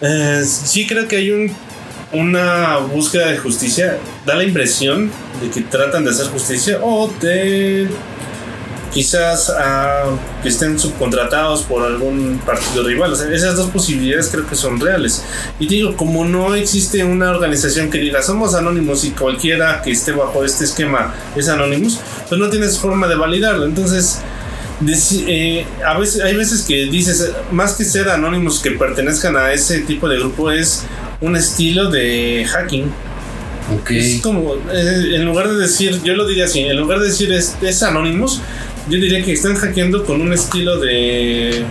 Eh, 0.00 0.42
sí 0.44 0.86
creo 0.86 1.06
que 1.06 1.16
hay 1.16 1.30
un, 1.30 1.52
una 2.12 2.78
búsqueda 2.78 3.28
de 3.28 3.38
justicia, 3.38 3.98
da 4.26 4.34
la 4.34 4.44
impresión 4.44 5.10
de 5.40 5.50
que 5.50 5.62
tratan 5.62 6.04
de 6.04 6.10
hacer 6.10 6.26
justicia 6.26 6.80
o 6.82 7.10
de 7.20 7.88
quizás 8.96 9.50
uh, 9.50 10.16
que 10.42 10.48
estén 10.48 10.78
subcontratados 10.78 11.64
por 11.64 11.82
algún 11.82 12.40
partido 12.46 12.82
rival. 12.82 13.12
O 13.12 13.16
sea, 13.16 13.30
esas 13.30 13.54
dos 13.54 13.68
posibilidades 13.68 14.30
creo 14.32 14.48
que 14.48 14.56
son 14.56 14.80
reales. 14.80 15.22
Y 15.60 15.66
digo, 15.66 15.94
como 15.98 16.24
no 16.24 16.54
existe 16.54 17.04
una 17.04 17.30
organización 17.30 17.90
que 17.90 17.98
diga 17.98 18.22
somos 18.22 18.54
anónimos 18.54 19.04
y 19.04 19.10
cualquiera 19.10 19.82
que 19.82 19.90
esté 19.90 20.12
bajo 20.12 20.42
este 20.46 20.64
esquema 20.64 21.14
es 21.36 21.50
anónimos, 21.50 22.00
pues 22.26 22.40
no 22.40 22.48
tienes 22.48 22.78
forma 22.78 23.06
de 23.06 23.16
validarlo. 23.16 23.66
Entonces, 23.66 24.20
eh, 25.26 25.66
a 25.86 25.98
veces, 25.98 26.22
hay 26.22 26.34
veces 26.34 26.62
que 26.62 26.86
dices, 26.86 27.32
más 27.50 27.74
que 27.74 27.84
ser 27.84 28.08
anónimos 28.08 28.60
que 28.60 28.70
pertenezcan 28.70 29.36
a 29.36 29.52
ese 29.52 29.80
tipo 29.80 30.08
de 30.08 30.18
grupo, 30.18 30.50
es 30.50 30.84
un 31.20 31.36
estilo 31.36 31.90
de 31.90 32.46
hacking. 32.48 32.90
Okay. 33.80 33.98
Es 33.98 34.22
como, 34.22 34.54
eh, 34.72 35.16
en 35.16 35.24
lugar 35.26 35.50
de 35.50 35.56
decir, 35.56 36.00
yo 36.02 36.14
lo 36.14 36.26
diría 36.26 36.46
así, 36.46 36.60
en 36.60 36.78
lugar 36.78 37.00
de 37.00 37.08
decir 37.08 37.30
es, 37.32 37.56
es 37.60 37.82
anónimos, 37.82 38.40
yo 38.88 38.98
diría 38.98 39.24
que 39.24 39.32
están 39.32 39.56
hackeando 39.56 40.04
con 40.04 40.20
un 40.20 40.32
estilo 40.32 40.78
de 40.78 41.64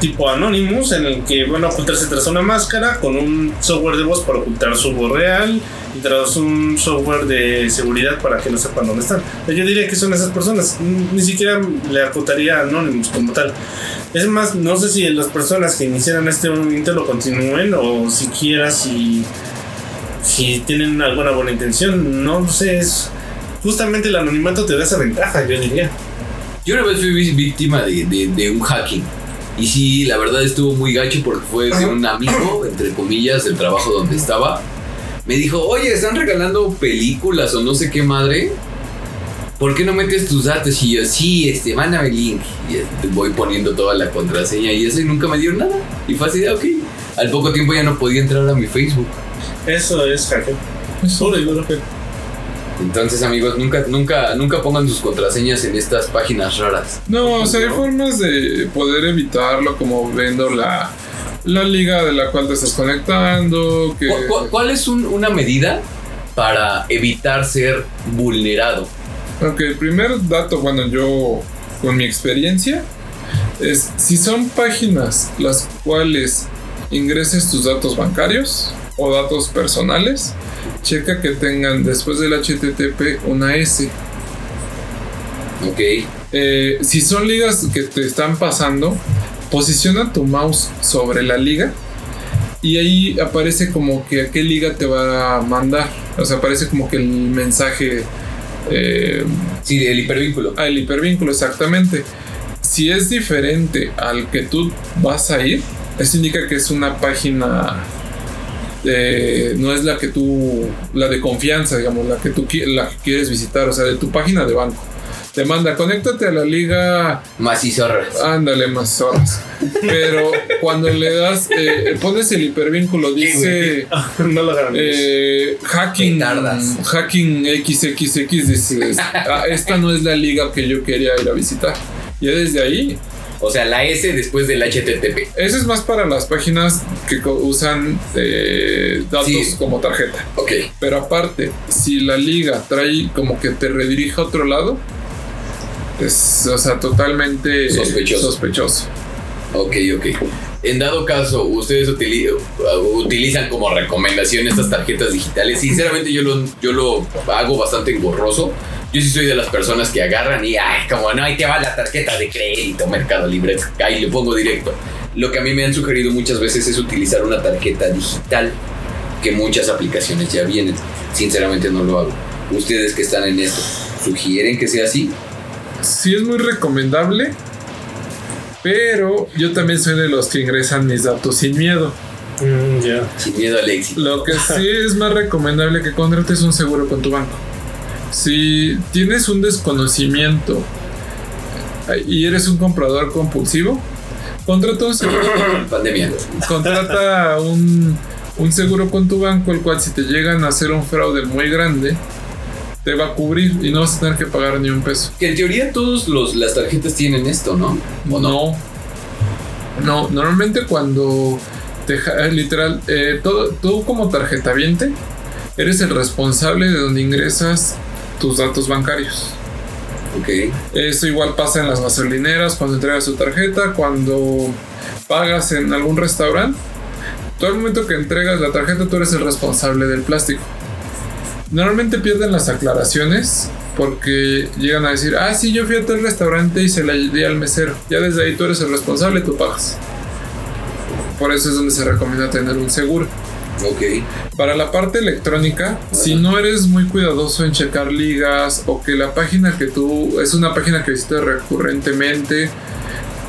tipo 0.00 0.28
Anonymous 0.28 0.90
en 0.92 1.06
el 1.06 1.22
que 1.22 1.44
van 1.44 1.62
a 1.62 1.68
ocultarse 1.68 2.06
tras 2.06 2.26
una 2.26 2.42
máscara 2.42 2.98
con 2.98 3.16
un 3.16 3.54
software 3.60 3.96
de 3.96 4.02
voz 4.02 4.24
para 4.24 4.40
ocultar 4.40 4.76
su 4.76 4.92
voz 4.94 5.12
real 5.12 5.60
y 5.96 6.00
tras 6.00 6.36
un 6.36 6.76
software 6.76 7.26
de 7.26 7.70
seguridad 7.70 8.20
para 8.20 8.38
que 8.38 8.50
no 8.50 8.58
sepan 8.58 8.88
dónde 8.88 9.02
están. 9.02 9.22
Yo 9.46 9.64
diría 9.64 9.86
que 9.86 9.94
son 9.94 10.12
esas 10.12 10.30
personas, 10.30 10.78
ni 10.80 11.22
siquiera 11.22 11.60
le 11.88 12.02
acotaría 12.02 12.62
Anonymous 12.62 13.10
como 13.10 13.32
tal. 13.32 13.54
Es 14.12 14.26
más, 14.26 14.56
no 14.56 14.76
sé 14.76 14.88
si 14.88 15.08
las 15.10 15.26
personas 15.26 15.76
que 15.76 15.84
iniciaron 15.84 16.26
este 16.26 16.50
movimiento 16.50 16.92
lo 16.94 17.06
continúen 17.06 17.72
o 17.72 18.10
siquiera 18.10 18.72
si, 18.72 19.24
si 20.24 20.64
tienen 20.66 21.00
alguna 21.00 21.30
buena 21.30 21.52
intención, 21.52 22.24
no 22.24 22.48
sé, 22.48 22.78
es 22.78 23.08
justamente 23.62 24.08
el 24.08 24.16
anonimato 24.16 24.64
te 24.64 24.76
da 24.76 24.84
esa 24.84 24.98
ventaja, 24.98 25.46
yo 25.46 25.60
diría. 25.60 25.90
Yo 26.64 26.74
una 26.74 26.84
vez 26.84 26.98
fui 26.98 27.30
víctima 27.32 27.82
de, 27.82 28.50
un 28.50 28.60
hacking. 28.60 29.02
Y 29.58 29.66
sí, 29.66 30.04
la 30.06 30.16
verdad 30.16 30.42
estuvo 30.42 30.74
muy 30.74 30.92
gacho 30.92 31.20
porque 31.24 31.44
fue 31.50 31.70
de 31.70 31.86
un 31.86 32.04
amigo, 32.06 32.64
entre 32.64 32.90
comillas, 32.90 33.44
del 33.44 33.56
trabajo 33.56 33.92
donde 33.92 34.16
estaba. 34.16 34.62
Me 35.26 35.36
dijo, 35.36 35.60
oye, 35.60 35.92
están 35.92 36.16
regalando 36.16 36.72
películas 36.74 37.54
o 37.54 37.62
no 37.62 37.74
sé 37.74 37.90
qué 37.90 38.02
madre. 38.02 38.52
¿Por 39.58 39.74
qué 39.74 39.84
no 39.84 39.92
metes 39.92 40.26
tus 40.26 40.44
datos? 40.44 40.82
Y 40.82 40.96
yo, 40.96 41.04
sí, 41.04 41.48
este, 41.48 41.74
mándame 41.74 42.08
el 42.08 42.16
link. 42.16 42.40
Y 42.70 42.76
este, 42.76 43.08
voy 43.08 43.30
poniendo 43.30 43.74
toda 43.74 43.94
la 43.94 44.10
contraseña 44.10 44.72
y 44.72 44.86
eso 44.86 45.00
y 45.00 45.04
nunca 45.04 45.28
me 45.28 45.38
dieron 45.38 45.58
nada. 45.58 45.76
Y 46.08 46.14
fue 46.14 46.28
así 46.28 46.40
de, 46.40 46.50
ok. 46.50 46.64
Al 47.16 47.30
poco 47.30 47.52
tiempo 47.52 47.74
ya 47.74 47.82
no 47.82 47.98
podía 47.98 48.22
entrar 48.22 48.48
a 48.48 48.54
mi 48.54 48.66
Facebook. 48.66 49.06
Eso 49.66 50.04
es 50.06 50.26
hacking. 50.26 50.56
Eso 51.04 51.34
es 51.36 51.44
entonces, 52.82 53.22
amigos, 53.22 53.56
nunca, 53.56 53.84
nunca, 53.88 54.34
nunca 54.34 54.60
pongan 54.60 54.88
sus 54.88 55.00
contraseñas 55.00 55.64
en 55.64 55.76
estas 55.76 56.06
páginas 56.06 56.58
raras. 56.58 57.00
No, 57.08 57.42
o 57.42 57.46
sea, 57.46 57.60
hay 57.60 57.68
formas 57.68 58.18
de 58.18 58.68
poder 58.74 59.04
evitarlo, 59.04 59.76
como 59.76 60.10
viendo 60.10 60.50
la, 60.50 60.90
la 61.44 61.64
liga 61.64 62.04
de 62.04 62.12
la 62.12 62.30
cual 62.30 62.48
te 62.48 62.54
estás 62.54 62.72
conectando. 62.72 63.96
¿Cuál, 64.50 64.70
es 64.70 64.88
una 64.88 65.30
medida 65.30 65.80
para 66.34 66.86
evitar 66.88 67.44
ser 67.44 67.84
vulnerado? 68.12 68.88
Ok, 69.40 69.60
el 69.60 69.76
primer 69.76 70.28
dato, 70.28 70.60
bueno, 70.60 70.86
yo 70.88 71.40
con 71.80 71.96
mi 71.96 72.04
experiencia, 72.04 72.84
es 73.60 73.90
si 73.96 74.16
son 74.16 74.48
páginas 74.48 75.30
las 75.38 75.68
cuales 75.84 76.46
ingreses 76.90 77.50
tus 77.50 77.64
datos 77.64 77.96
bancarios 77.96 78.72
o 79.02 79.14
datos 79.14 79.48
personales, 79.48 80.34
checa 80.82 81.20
que 81.20 81.30
tengan 81.30 81.84
después 81.84 82.18
del 82.18 82.32
HTTP 82.32 83.26
una 83.26 83.56
S. 83.56 83.88
Ok. 85.68 85.80
Eh, 86.32 86.78
si 86.80 87.00
son 87.00 87.26
ligas 87.28 87.68
que 87.72 87.82
te 87.82 88.06
están 88.06 88.36
pasando, 88.38 88.96
posiciona 89.50 90.12
tu 90.12 90.24
mouse 90.24 90.70
sobre 90.80 91.22
la 91.22 91.36
liga 91.36 91.72
y 92.62 92.78
ahí 92.78 93.20
aparece 93.20 93.72
como 93.72 94.06
que 94.06 94.22
a 94.22 94.30
qué 94.30 94.42
liga 94.42 94.74
te 94.74 94.86
va 94.86 95.36
a 95.36 95.42
mandar. 95.42 95.88
O 96.16 96.24
sea, 96.24 96.36
aparece 96.36 96.68
como 96.68 96.88
que 96.88 96.96
el 96.96 97.08
mensaje. 97.08 98.04
Eh, 98.70 99.24
sí, 99.64 99.84
el 99.84 100.00
hipervínculo. 100.00 100.54
Ah, 100.56 100.68
el 100.68 100.78
hipervínculo, 100.78 101.32
exactamente. 101.32 102.04
Si 102.60 102.90
es 102.90 103.10
diferente 103.10 103.90
al 103.96 104.30
que 104.30 104.42
tú 104.42 104.72
vas 105.02 105.30
a 105.32 105.44
ir, 105.44 105.60
eso 105.98 106.16
indica 106.16 106.46
que 106.48 106.54
es 106.54 106.70
una 106.70 106.98
página 106.98 107.82
eh, 108.84 109.54
no 109.58 109.72
es 109.72 109.84
la 109.84 109.96
que 109.98 110.08
tú, 110.08 110.68
la 110.94 111.08
de 111.08 111.20
confianza, 111.20 111.78
digamos, 111.78 112.06
la 112.06 112.16
que 112.16 112.30
tú 112.30 112.46
la 112.66 112.88
que 112.88 112.96
quieres 113.04 113.30
visitar, 113.30 113.68
o 113.68 113.72
sea, 113.72 113.84
de 113.84 113.96
tu 113.96 114.10
página 114.10 114.44
de 114.44 114.54
banco. 114.54 114.82
Te 115.34 115.46
manda, 115.46 115.74
conéctate 115.76 116.26
a 116.26 116.30
la 116.30 116.44
liga. 116.44 117.22
Macizorras. 117.38 118.20
Ándale, 118.20 118.66
macizorras. 118.66 119.40
Pero 119.80 120.30
cuando 120.60 120.90
le 120.90 121.10
das, 121.14 121.48
eh, 121.56 121.96
pones 122.02 122.30
el 122.32 122.42
hipervínculo, 122.42 123.14
dice. 123.14 123.86
no 124.18 124.42
lo 124.42 124.54
eh, 124.74 125.56
hacking. 125.62 126.20
Hacking 126.84 127.46
XXX. 127.64 128.28
Dices, 128.28 128.98
ah, 128.98 129.44
esta 129.48 129.78
no 129.78 129.94
es 129.94 130.02
la 130.02 130.14
liga 130.14 130.52
que 130.52 130.68
yo 130.68 130.84
quería 130.84 131.12
ir 131.18 131.28
a 131.30 131.32
visitar. 131.32 131.72
Ya 132.20 132.32
desde 132.32 132.62
ahí 132.62 132.98
o 133.42 133.50
sea, 133.50 133.64
la 133.64 133.84
S 133.84 134.10
después 134.12 134.46
del 134.46 134.62
HTTP. 134.62 135.36
Eso 135.36 135.56
es 135.56 135.66
más 135.66 135.80
para 135.80 136.06
las 136.06 136.26
páginas 136.26 136.82
que 137.08 137.16
usan 137.28 137.98
eh, 138.14 139.02
datos 139.10 139.56
como 139.58 139.80
tarjeta. 139.80 140.24
Ok. 140.36 140.52
Pero 140.78 140.98
aparte, 140.98 141.50
si 141.68 142.00
la 142.00 142.16
liga 142.16 142.64
trae 142.68 143.10
como 143.14 143.40
que 143.40 143.50
te 143.50 143.68
redirija 143.68 144.22
a 144.22 144.26
otro 144.26 144.44
lado, 144.44 144.78
es, 146.00 146.46
o 146.46 146.56
sea, 146.56 146.78
totalmente 146.78 147.68
sospechoso. 147.70 148.30
sospechoso. 148.30 148.84
Ok, 149.54 149.74
ok. 149.96 150.06
En 150.62 150.78
dado 150.78 151.04
caso, 151.04 151.42
ustedes 151.44 151.88
utilizan 151.88 153.48
como 153.48 153.74
recomendación 153.74 154.46
estas 154.46 154.70
tarjetas 154.70 155.12
digitales. 155.12 155.60
Sinceramente, 155.60 156.12
yo 156.12 156.22
lo, 156.22 156.44
yo 156.62 156.72
lo 156.72 157.06
hago 157.26 157.58
bastante 157.58 157.90
engorroso 157.90 158.52
yo 158.92 159.00
sí 159.00 159.08
soy 159.08 159.26
de 159.26 159.34
las 159.34 159.48
personas 159.48 159.90
que 159.90 160.02
agarran 160.02 160.44
y, 160.44 160.56
ay, 160.56 160.86
como 160.88 161.12
no, 161.14 161.22
ahí 161.22 161.36
te 161.36 161.46
va 161.46 161.58
la 161.58 161.74
tarjeta 161.74 162.18
de 162.18 162.28
crédito, 162.28 162.86
Mercado 162.86 163.26
Libre, 163.26 163.56
ahí 163.82 164.00
le 164.00 164.08
pongo 164.08 164.34
directo. 164.34 164.74
Lo 165.14 165.32
que 165.32 165.38
a 165.38 165.42
mí 165.42 165.54
me 165.54 165.64
han 165.64 165.72
sugerido 165.72 166.12
muchas 166.12 166.38
veces 166.38 166.66
es 166.66 166.78
utilizar 166.78 167.24
una 167.24 167.42
tarjeta 167.42 167.88
digital, 167.88 168.52
que 169.22 169.32
muchas 169.32 169.68
aplicaciones 169.70 170.30
ya 170.30 170.44
vienen. 170.44 170.74
Sinceramente 171.14 171.70
no 171.70 171.84
lo 171.84 172.00
hago. 172.00 172.12
Ustedes 172.50 172.94
que 172.94 173.02
están 173.02 173.24
en 173.24 173.40
esto, 173.40 173.62
¿sugieren 174.04 174.58
que 174.58 174.68
sea 174.68 174.84
así? 174.84 175.10
Sí, 175.80 176.14
es 176.14 176.22
muy 176.22 176.36
recomendable, 176.36 177.32
pero 178.62 179.28
yo 179.36 179.52
también 179.52 179.80
soy 179.80 179.98
de 179.98 180.08
los 180.08 180.28
que 180.28 180.40
ingresan 180.40 180.86
mis 180.86 181.04
datos 181.04 181.38
sin 181.38 181.56
miedo. 181.56 181.92
Mm. 182.40 182.82
Sin 183.18 183.36
miedo 183.38 183.58
al 183.58 183.70
éxito. 183.70 184.00
Lo 184.00 184.22
que 184.22 184.32
sí 184.32 184.68
es 184.68 184.96
más 184.96 185.14
recomendable 185.14 185.82
que 185.82 185.92
contrates 185.92 186.42
un 186.42 186.52
seguro 186.52 186.86
con 186.88 187.00
tu 187.00 187.10
banco. 187.10 187.38
Si 188.12 188.78
tienes 188.92 189.28
un 189.30 189.40
desconocimiento 189.40 190.62
y 192.06 192.26
eres 192.26 192.46
un 192.46 192.58
comprador 192.58 193.10
compulsivo, 193.10 193.80
contrata 194.44 194.84
un 194.84 194.94
seguro. 194.94 195.22
Pandemia. 195.70 196.12
Contrata 196.46 197.40
un, 197.40 197.96
seguro 198.50 198.90
con 198.90 199.08
tu 199.08 199.20
banco, 199.20 199.50
el 199.50 199.60
cual 199.60 199.80
si 199.80 199.92
te 199.92 200.02
llegan 200.02 200.44
a 200.44 200.48
hacer 200.48 200.72
un 200.72 200.84
fraude 200.84 201.24
muy 201.24 201.48
grande, 201.48 201.96
te 202.84 202.94
va 202.94 203.06
a 203.06 203.14
cubrir 203.14 203.56
y 203.62 203.72
no 203.72 203.80
vas 203.80 203.96
a 203.96 204.00
tener 204.00 204.18
que 204.18 204.26
pagar 204.26 204.60
ni 204.60 204.68
un 204.68 204.82
peso. 204.82 205.10
Que 205.18 205.30
en 205.30 205.34
teoría 205.34 205.72
todas 205.72 206.06
las 206.34 206.54
tarjetas 206.54 206.94
tienen 206.94 207.26
esto, 207.26 207.56
¿no? 207.56 207.78
¿O 208.10 208.20
no? 208.20 208.54
No, 209.82 210.10
normalmente 210.10 210.66
cuando 210.66 211.38
te 211.86 211.94
eh, 211.94 212.30
literal, 212.30 212.82
eh, 212.88 213.20
todo, 213.22 213.48
tú 213.62 213.84
como 213.84 214.10
tarjeta 214.10 214.52
viente, 214.52 214.92
eres 215.56 215.80
el 215.80 215.90
responsable 215.90 216.68
de 216.68 216.78
donde 216.78 217.00
ingresas 217.00 217.76
tus 218.22 218.38
datos 218.38 218.68
bancarios. 218.68 219.30
Ok. 220.18 220.28
Eso 220.74 221.06
igual 221.08 221.34
pasa 221.34 221.60
en 221.60 221.68
las 221.68 221.80
gasolineras, 221.80 222.54
cuando 222.54 222.76
entregas 222.76 223.04
tu 223.04 223.14
tarjeta, 223.14 223.72
cuando 223.74 224.48
pagas 225.08 225.52
en 225.52 225.72
algún 225.74 225.96
restaurante. 225.96 226.58
Todo 227.38 227.50
el 227.50 227.56
momento 227.56 227.86
que 227.86 227.94
entregas 227.94 228.40
la 228.40 228.52
tarjeta, 228.52 228.86
tú 228.86 228.96
eres 228.96 229.12
el 229.12 229.24
responsable 229.24 229.86
del 229.86 230.02
plástico. 230.02 230.40
Normalmente 231.50 231.98
pierden 231.98 232.30
las 232.30 232.48
aclaraciones 232.48 233.50
porque 233.76 234.48
llegan 234.58 234.86
a 234.86 234.90
decir, 234.90 235.16
ah, 235.16 235.34
sí, 235.34 235.52
yo 235.52 235.66
fui 235.66 235.76
a 235.76 235.84
tal 235.84 236.02
restaurante 236.02 236.62
y 236.62 236.68
se 236.68 236.84
la 236.84 236.92
di 236.92 237.24
al 237.24 237.36
mesero. 237.36 237.74
Ya 237.90 237.98
desde 237.98 238.24
ahí 238.24 238.36
tú 238.36 238.44
eres 238.44 238.60
el 238.60 238.70
responsable, 238.70 239.20
tú 239.22 239.36
pagas. 239.36 239.76
Por 241.18 241.32
eso 241.32 241.48
es 241.48 241.56
donde 241.56 241.72
se 241.72 241.84
recomienda 241.84 242.30
tener 242.30 242.56
un 242.56 242.70
seguro. 242.70 243.08
Ok. 243.60 244.36
Para 244.36 244.56
la 244.56 244.72
parte 244.72 244.98
electrónica, 244.98 245.78
si 245.92 246.16
no 246.16 246.38
eres 246.38 246.66
muy 246.66 246.86
cuidadoso 246.86 247.44
en 247.44 247.52
checar 247.52 247.92
ligas 247.92 248.64
o 248.66 248.82
que 248.82 248.92
la 248.92 249.14
página 249.14 249.56
que 249.56 249.66
tú 249.66 250.20
es 250.20 250.34
una 250.34 250.54
página 250.54 250.84
que 250.84 250.92
visitas 250.92 251.22
recurrentemente, 251.22 252.50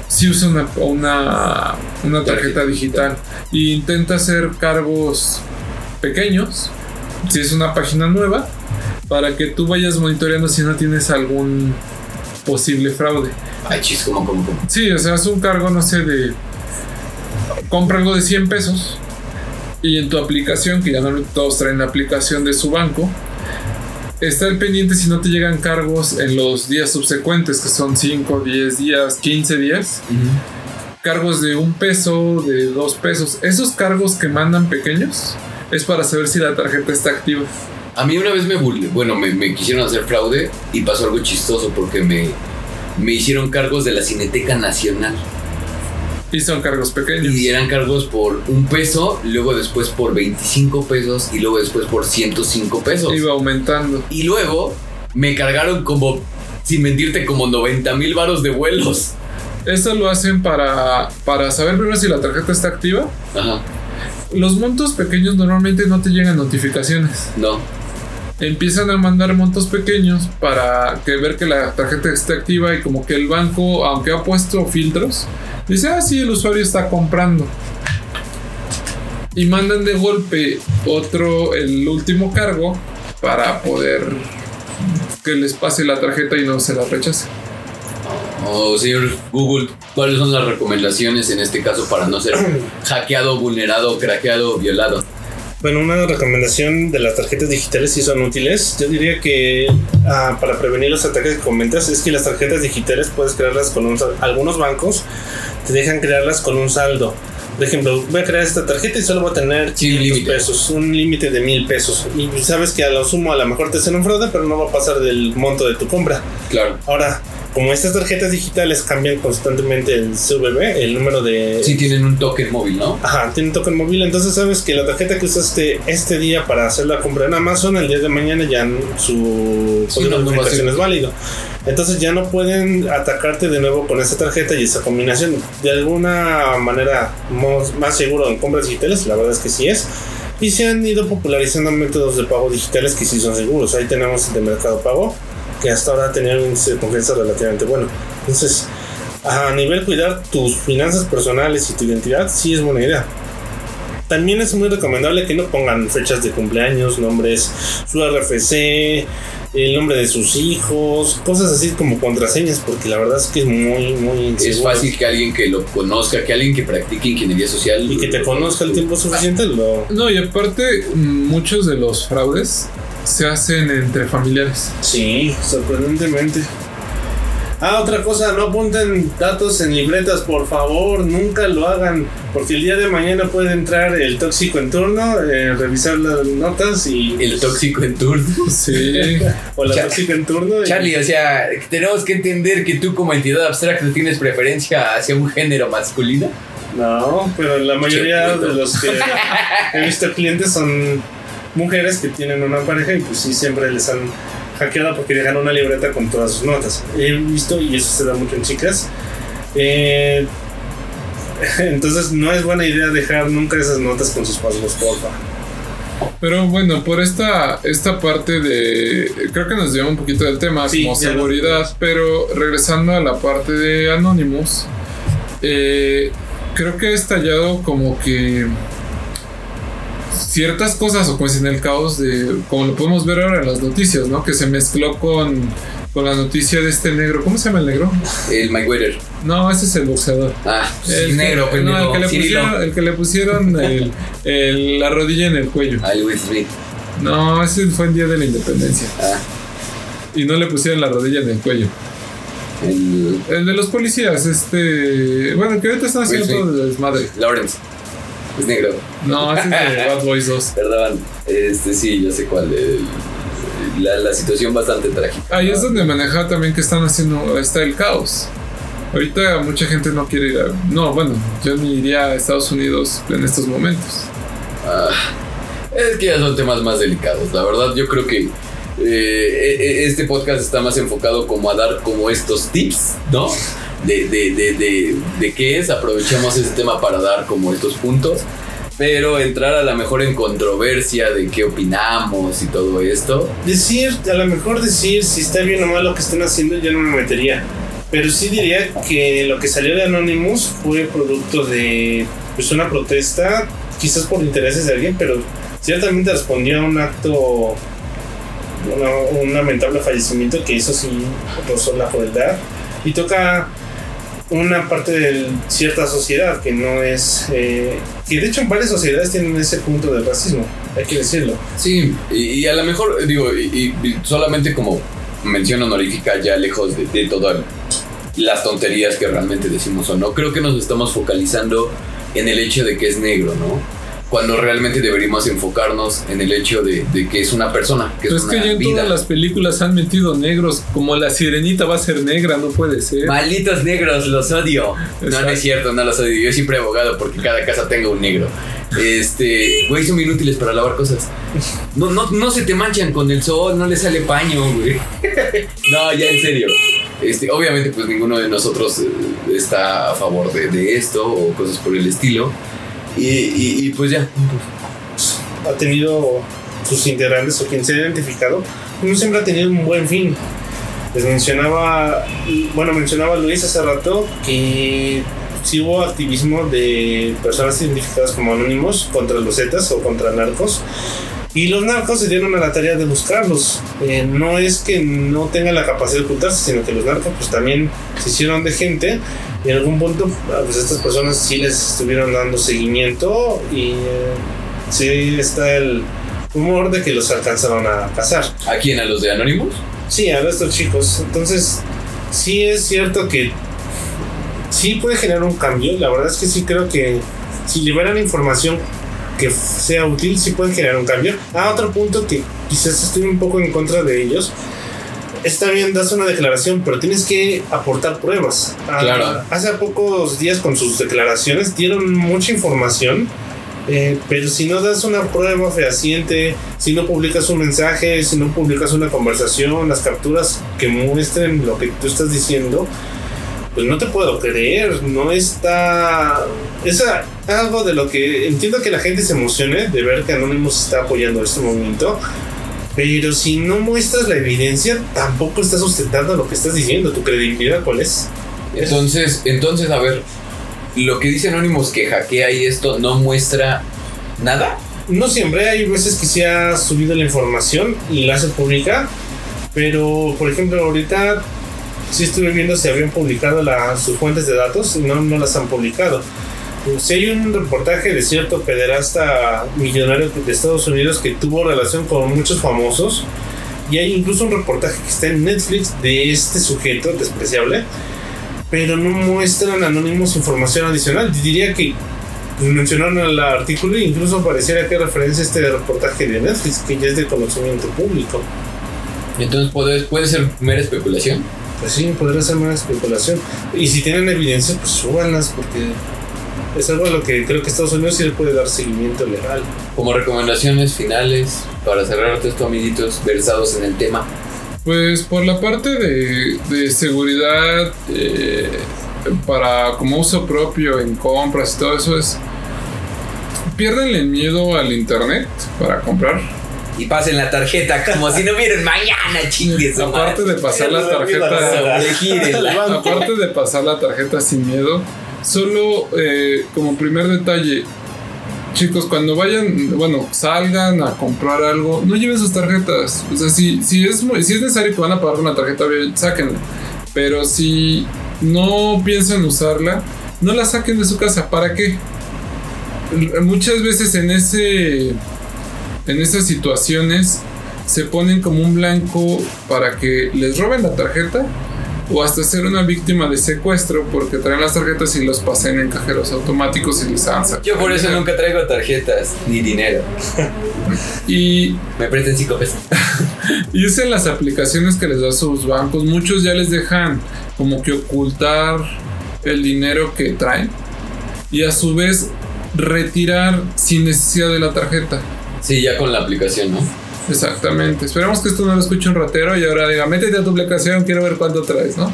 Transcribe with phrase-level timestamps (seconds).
[0.07, 3.17] si usa una, una, una tarjeta digital
[3.51, 5.41] e intenta hacer cargos
[6.01, 6.71] pequeños,
[7.29, 8.47] si es una página nueva,
[9.07, 11.73] para que tú vayas monitoreando si no tienes algún
[12.45, 13.29] posible fraude.
[13.67, 14.59] Ay, chis, ¿cómo, cómo, cómo?
[14.67, 16.33] Sí, o sea, es un cargo, no sé, de.
[17.69, 18.97] Compra algo de 100 pesos
[19.83, 23.09] y en tu aplicación, que ya no todos traen la aplicación de su banco,
[24.21, 28.39] está el pendiente si no te llegan cargos en los días subsecuentes, que son 5,
[28.39, 30.01] 10 días, 15 días.
[31.01, 33.39] Cargos de un peso, de dos pesos.
[33.41, 35.35] Esos cargos que mandan pequeños
[35.69, 37.43] es para saber si la tarjeta está activa.
[37.95, 41.19] A mí una vez me burlé, bueno, me, me quisieron hacer fraude y pasó algo
[41.19, 42.29] chistoso porque me,
[42.97, 45.13] me hicieron cargos de la Cineteca Nacional.
[46.33, 47.33] Y son cargos pequeños.
[47.33, 52.05] Y eran cargos por un peso, luego después por 25 pesos y luego después por
[52.05, 53.13] 105 pesos.
[53.15, 54.03] Iba aumentando.
[54.09, 54.73] Y luego
[55.13, 56.19] me cargaron como,
[56.63, 59.11] sin mentirte, como 90 mil varos de vuelos.
[59.65, 63.09] Esto lo hacen para, para saber primero si la tarjeta está activa.
[63.33, 63.61] Ajá,
[64.33, 67.29] Los montos pequeños normalmente no te llegan notificaciones.
[67.37, 67.59] no.
[68.39, 73.05] Empiezan a mandar montos pequeños para que ver que la tarjeta esté activa y como
[73.05, 75.27] que el banco, aunque ha puesto filtros,
[75.67, 77.45] dice, ah, sí, el usuario está comprando.
[79.35, 82.77] Y mandan de golpe otro, el último cargo
[83.21, 84.07] para poder
[85.23, 87.27] que les pase la tarjeta y no se la rechace.
[88.45, 92.35] Oh, señor Google, ¿cuáles son las recomendaciones en este caso para no ser
[92.85, 95.03] hackeado, vulnerado, craqueado, violado?
[95.63, 98.75] Bueno, una recomendación de las tarjetas digitales si son útiles.
[98.79, 99.67] Yo diría que
[100.05, 103.85] ah, para prevenir los ataques que comentas es que las tarjetas digitales puedes crearlas con
[103.85, 105.03] un sal- algunos bancos
[105.65, 107.15] te dejan crearlas con un saldo.
[107.55, 110.31] Por ejemplo, voy a crear esta tarjeta y solo voy a tener Sí, 500 límite.
[110.33, 112.07] pesos, un límite de mil pesos.
[112.17, 114.57] Y sabes que a lo sumo a lo mejor te hacen un fraude, pero no
[114.57, 116.21] va a pasar del monto de tu compra.
[116.49, 116.77] Claro.
[116.87, 117.21] Ahora,
[117.53, 122.51] como estas tarjetas digitales cambian constantemente el CVV, el número de, Sí tienen un token
[122.51, 122.99] móvil, ¿no?
[123.03, 126.87] Ajá, tiene token móvil, entonces sabes que la tarjeta que usaste este día para hacer
[126.87, 131.11] la compra en Amazon, el día de mañana ya su Sí, no, no es válido.
[131.65, 135.35] Entonces ya no pueden atacarte de nuevo con esa tarjeta y esa combinación.
[135.61, 139.87] De alguna manera más seguro en compras digitales, la verdad es que sí es.
[140.41, 143.75] Y se han ido popularizando métodos de pago digitales que sí son seguros.
[143.75, 145.15] Ahí tenemos el de Mercado Pago,
[145.63, 147.87] que hasta ahora tenía un índice de confianza relativamente bueno.
[148.19, 148.67] Entonces,
[149.23, 153.05] a nivel cuidar tus finanzas personales y tu identidad, sí es buena idea.
[154.09, 157.49] También es muy recomendable que no pongan fechas de cumpleaños, nombres,
[157.89, 159.07] su RFC,
[159.53, 163.45] el nombre de sus hijos, cosas así como contraseñas, porque la verdad es que es
[163.45, 164.73] muy, muy Es inseguro.
[164.73, 167.89] fácil que alguien que lo conozca, que alguien que practique ingeniería social.
[167.89, 169.85] Y que te conozca el tiempo suficiente, lo...
[169.89, 172.67] No, y aparte, muchos de los fraudes
[173.03, 174.71] se hacen entre familiares.
[174.81, 176.41] Sí, sorprendentemente.
[177.65, 182.61] Ah, otra cosa, no apunten datos en libretas, por favor, nunca lo hagan, porque el
[182.61, 187.15] día de mañana puede entrar el tóxico en turno, eh, revisar las notas y...
[187.21, 188.49] El tóxico en turno.
[188.49, 189.17] Sí.
[189.55, 190.61] o la Cha- tóxica en turno.
[190.61, 195.15] y- Charlie, o sea, tenemos que entender que tú como entidad abstracta tienes preferencia hacia
[195.15, 196.29] un género masculino.
[196.75, 198.89] No, pero la mayoría de los que
[199.73, 201.01] he visto clientes son
[201.55, 203.99] mujeres que tienen una pareja y pues sí, siempre les han
[204.59, 206.83] hackeado porque dejan una libreta con todas sus notas.
[206.97, 208.87] He visto y eso se da mucho en chicas.
[209.55, 210.25] Eh,
[211.59, 215.09] entonces no es buena idea dejar nunca esas notas con sus passwords, porfa.
[216.19, 219.11] Pero bueno, por esta, esta parte de.
[219.31, 222.93] Creo que nos lleva un poquito del tema Sí, como ya lo- seguridad, pero regresando
[222.93, 224.65] a la parte de Anonymous,
[225.41, 226.11] eh,
[226.55, 228.47] creo que ha estallado como que
[230.15, 232.37] ciertas cosas, o pues en el caos de.
[232.49, 234.23] Como lo podemos ver ahora en las noticias, ¿no?
[234.23, 235.41] Que se mezcló con,
[235.93, 237.23] con la noticia de este negro.
[237.23, 237.91] ¿Cómo se llama el negro?
[238.31, 238.97] El Mike Weather.
[239.25, 240.33] No, ese es el boxeador.
[240.45, 242.41] Ah, El negro, no, el que le Cirilo.
[242.41, 243.91] pusieron, el que le pusieron el-
[244.23, 245.79] el- la rodilla en el cuello.
[245.83, 246.47] Ah, Will Smith.
[247.01, 248.87] No, ese fue el día de la independencia.
[248.99, 249.17] Ah,
[250.15, 251.67] Y no le pusieron la rodilla en el cuello.
[252.63, 255.33] el El de los policías, este.
[255.35, 257.09] Bueno, que ahorita están haciendo todo desmadre.
[257.17, 257.57] Lawrence.
[258.39, 258.69] Es negro.
[259.05, 260.43] No, ese es de Bad Boys 2.
[260.55, 260.99] Perdón.
[261.27, 262.53] Este sí, yo sé cuál.
[262.53, 262.85] el-
[263.79, 265.23] la, la situación bastante trágica.
[265.35, 268.27] Ahí es donde maneja también que están haciendo, está el caos.
[268.93, 270.45] Ahorita mucha gente no quiere ir a...
[270.71, 274.03] No, bueno, yo ni iría a Estados Unidos en estos momentos.
[274.67, 274.89] Ah,
[275.75, 277.33] es que ya son temas más delicados.
[277.33, 278.29] La verdad, yo creo que eh,
[278.79, 283.27] e- e- este podcast está más enfocado como a dar como estos tips, ¿no?
[283.85, 288.21] De, de, de, de, qué es, aprovechamos ese tema para dar como estos puntos.
[288.77, 293.29] Pero entrar a lo mejor en controversia de qué opinamos y todo esto.
[293.45, 296.71] Decir, a lo mejor decir si está bien o mal lo que están haciendo, yo
[296.71, 297.43] no me metería.
[297.91, 303.47] Pero sí diría que lo que salió de Anonymous fue producto de pues, una protesta,
[303.79, 305.21] quizás por intereses de alguien, pero
[305.61, 307.55] ciertamente respondió a un acto,
[308.75, 310.89] una- un lamentable fallecimiento que hizo sí
[311.77, 312.37] la crueldad
[312.83, 313.47] y toca
[314.39, 317.77] una parte de cierta sociedad que no es, eh,
[318.07, 321.33] que de hecho en varias sociedades tienen ese punto del racismo, hay que decirlo.
[321.57, 324.81] Sí, y, a lo mejor, digo, y, y solamente como
[325.23, 327.37] mención honorífica, ya lejos de, de todas
[328.15, 331.71] las tonterías que realmente decimos o no, creo que nos estamos focalizando
[332.15, 333.82] en el hecho de que es negro, ¿no?
[334.13, 338.17] Cuando realmente deberíamos enfocarnos en el hecho de, de que es una persona, que Pero
[338.17, 338.69] es es una que ya en vida.
[338.75, 342.79] todas las películas han metido negros, como la sirenita va a ser negra, no puede
[342.79, 343.07] ser.
[343.07, 344.75] Malditos negros, los odio.
[344.75, 345.29] No, no Exacto.
[345.31, 346.13] es cierto, no los odio.
[346.25, 348.27] Yo siempre he abogado porque cada casa tenga un negro.
[348.79, 351.09] Este, güey, son inútiles para lavar cosas.
[351.75, 354.77] No, no, no se te manchan con el sol, no le sale paño, güey.
[355.71, 356.47] No, ya en serio.
[357.01, 361.57] Este, obviamente, pues ninguno de nosotros eh, está a favor de, de esto o cosas
[361.57, 362.31] por el estilo.
[362.97, 364.07] Y, pues ya.
[365.47, 366.21] ha tenido
[366.67, 368.43] sus integrantes o quien se ha identificado,
[368.81, 370.15] no siempre ha tenido un buen fin.
[370.93, 372.05] Les mencionaba,
[372.53, 375.03] bueno, mencionaba Luis hace rato que
[375.43, 380.61] sí hubo activismo de personas identificadas como anónimos contra los Zetas o contra narcos.
[381.35, 383.59] Y los narcos se dieron a la tarea de buscarlos.
[383.81, 387.31] Eh, no es que no tengan la capacidad de ocultarse, sino que los narcos pues
[387.31, 387.71] también
[388.01, 388.99] se hicieron de gente.
[389.43, 394.13] Y en algún punto, ah, pues estas personas sí les estuvieron dando seguimiento y eh,
[394.69, 395.83] sí está el
[396.35, 398.25] rumor de que los alcanzaron a cazar.
[398.47, 398.79] ¿A quién?
[398.79, 399.55] ¿A los de Anonymous?
[399.89, 401.01] Sí, a estos chicos.
[401.03, 401.61] Entonces,
[402.11, 403.31] sí es cierto que
[404.51, 405.79] sí puede generar un cambio.
[405.79, 406.99] La verdad es que sí creo que
[407.47, 408.59] si liberan información
[409.23, 411.15] que sea útil, sí pueden generar un cambio.
[411.33, 414.31] Ah, otro punto que quizás estoy un poco en contra de ellos.
[415.23, 418.55] Está bien, das una declaración, pero tienes que aportar pruebas.
[418.67, 419.21] Ah, Claro.
[419.29, 423.07] Hace pocos días con sus declaraciones dieron mucha información,
[423.69, 428.33] eh, pero si no das una prueba fehaciente, si no publicas un mensaje, si no
[428.33, 432.67] publicas una conversación, las capturas que muestren lo que tú estás diciendo,
[433.53, 436.25] pues no te puedo creer, no está...
[436.65, 436.83] Es
[437.27, 440.81] algo de lo que entiendo que la gente se emocione de ver que Anonymous está
[440.81, 441.99] apoyando este movimiento,
[442.75, 447.63] pero si no muestras la evidencia, tampoco estás sustentando lo que estás diciendo, tu credibilidad
[447.63, 448.07] cuál es.
[448.55, 450.01] Entonces, entonces, a ver,
[450.75, 453.61] lo que dice Anonymous que hackea y esto no muestra
[454.23, 454.57] nada.
[454.87, 458.89] No siempre, hay veces que se ha subido la información y la hace pública,
[459.53, 461.23] pero por ejemplo ahorita
[461.93, 465.35] sí estuve viendo si habían publicado la- sus fuentes de datos y no, no las
[465.35, 466.01] han publicado.
[466.77, 472.15] Si hay un reportaje de cierto pederasta millonario de Estados Unidos que tuvo relación con
[472.15, 473.03] muchos famosos
[473.69, 477.63] y hay incluso un reportaje que está en Netflix de este sujeto despreciable,
[478.49, 481.11] pero no muestran anónimos información adicional.
[481.21, 481.73] Diría que
[482.39, 486.95] mencionaron el artículo e incluso pareciera que referencia este reportaje de Netflix que ya es
[486.95, 488.21] de conocimiento público.
[489.19, 491.23] Entonces puede, puede ser mera especulación.
[491.63, 493.17] Pues sí, podría ser más especulación.
[493.53, 495.69] Y si tienen evidencia, pues súbanlas porque
[496.59, 499.41] es algo a lo que creo que Estados Unidos sí le puede dar seguimiento legal.
[499.73, 504.05] Como recomendaciones finales para cerrar esto, amiguitos, versados en el tema.
[504.65, 508.49] Pues por la parte de, de seguridad eh,
[509.25, 512.17] para como uso propio en compras y todo eso es
[513.55, 516.42] pierden el miedo al internet para comprar.
[516.77, 519.79] Y pasen la tarjeta como si no vieran mañana, chingues.
[519.79, 521.29] Aparte de pasar la tarjeta,
[522.79, 524.81] aparte de pasar la tarjeta sin miedo,
[525.23, 527.63] solo eh, como primer detalle,
[528.55, 533.03] chicos, cuando vayan, bueno, salgan a comprar algo, no lleven sus tarjetas.
[533.13, 535.65] O sea, si, si, es, muy- si es necesario que van a pagar una tarjeta,
[535.95, 536.39] sáquenla.
[536.93, 537.85] Pero si
[538.21, 539.81] no piensan usarla,
[540.21, 541.29] no la saquen de su casa.
[541.29, 541.77] ¿Para qué?
[543.21, 544.93] Muchas veces en ese
[545.87, 547.19] en esas situaciones
[547.65, 551.25] se ponen como un blanco para que les roben la tarjeta
[551.91, 555.69] o hasta ser una víctima de secuestro porque traen las tarjetas y los pasen en
[555.69, 557.41] cajeros automáticos y les avanzan.
[557.43, 559.83] Yo por eso nunca traigo tarjetas ni dinero.
[561.07, 562.55] Y, Me prestan cinco pesos.
[563.53, 565.83] y es en las aplicaciones que les da sus bancos.
[565.83, 567.01] Muchos ya les dejan
[567.37, 568.59] como que ocultar
[569.23, 570.49] el dinero que traen
[571.31, 572.09] y a su vez
[572.55, 575.01] retirar sin necesidad de la tarjeta.
[575.43, 576.59] Sí, ya con la aplicación, ¿no?
[577.09, 577.85] Exactamente.
[577.85, 580.83] Esperemos que esto no lo escuche un ratero y ahora diga, métete a tu aplicación,
[580.85, 581.91] quiero ver cuánto traes, ¿no?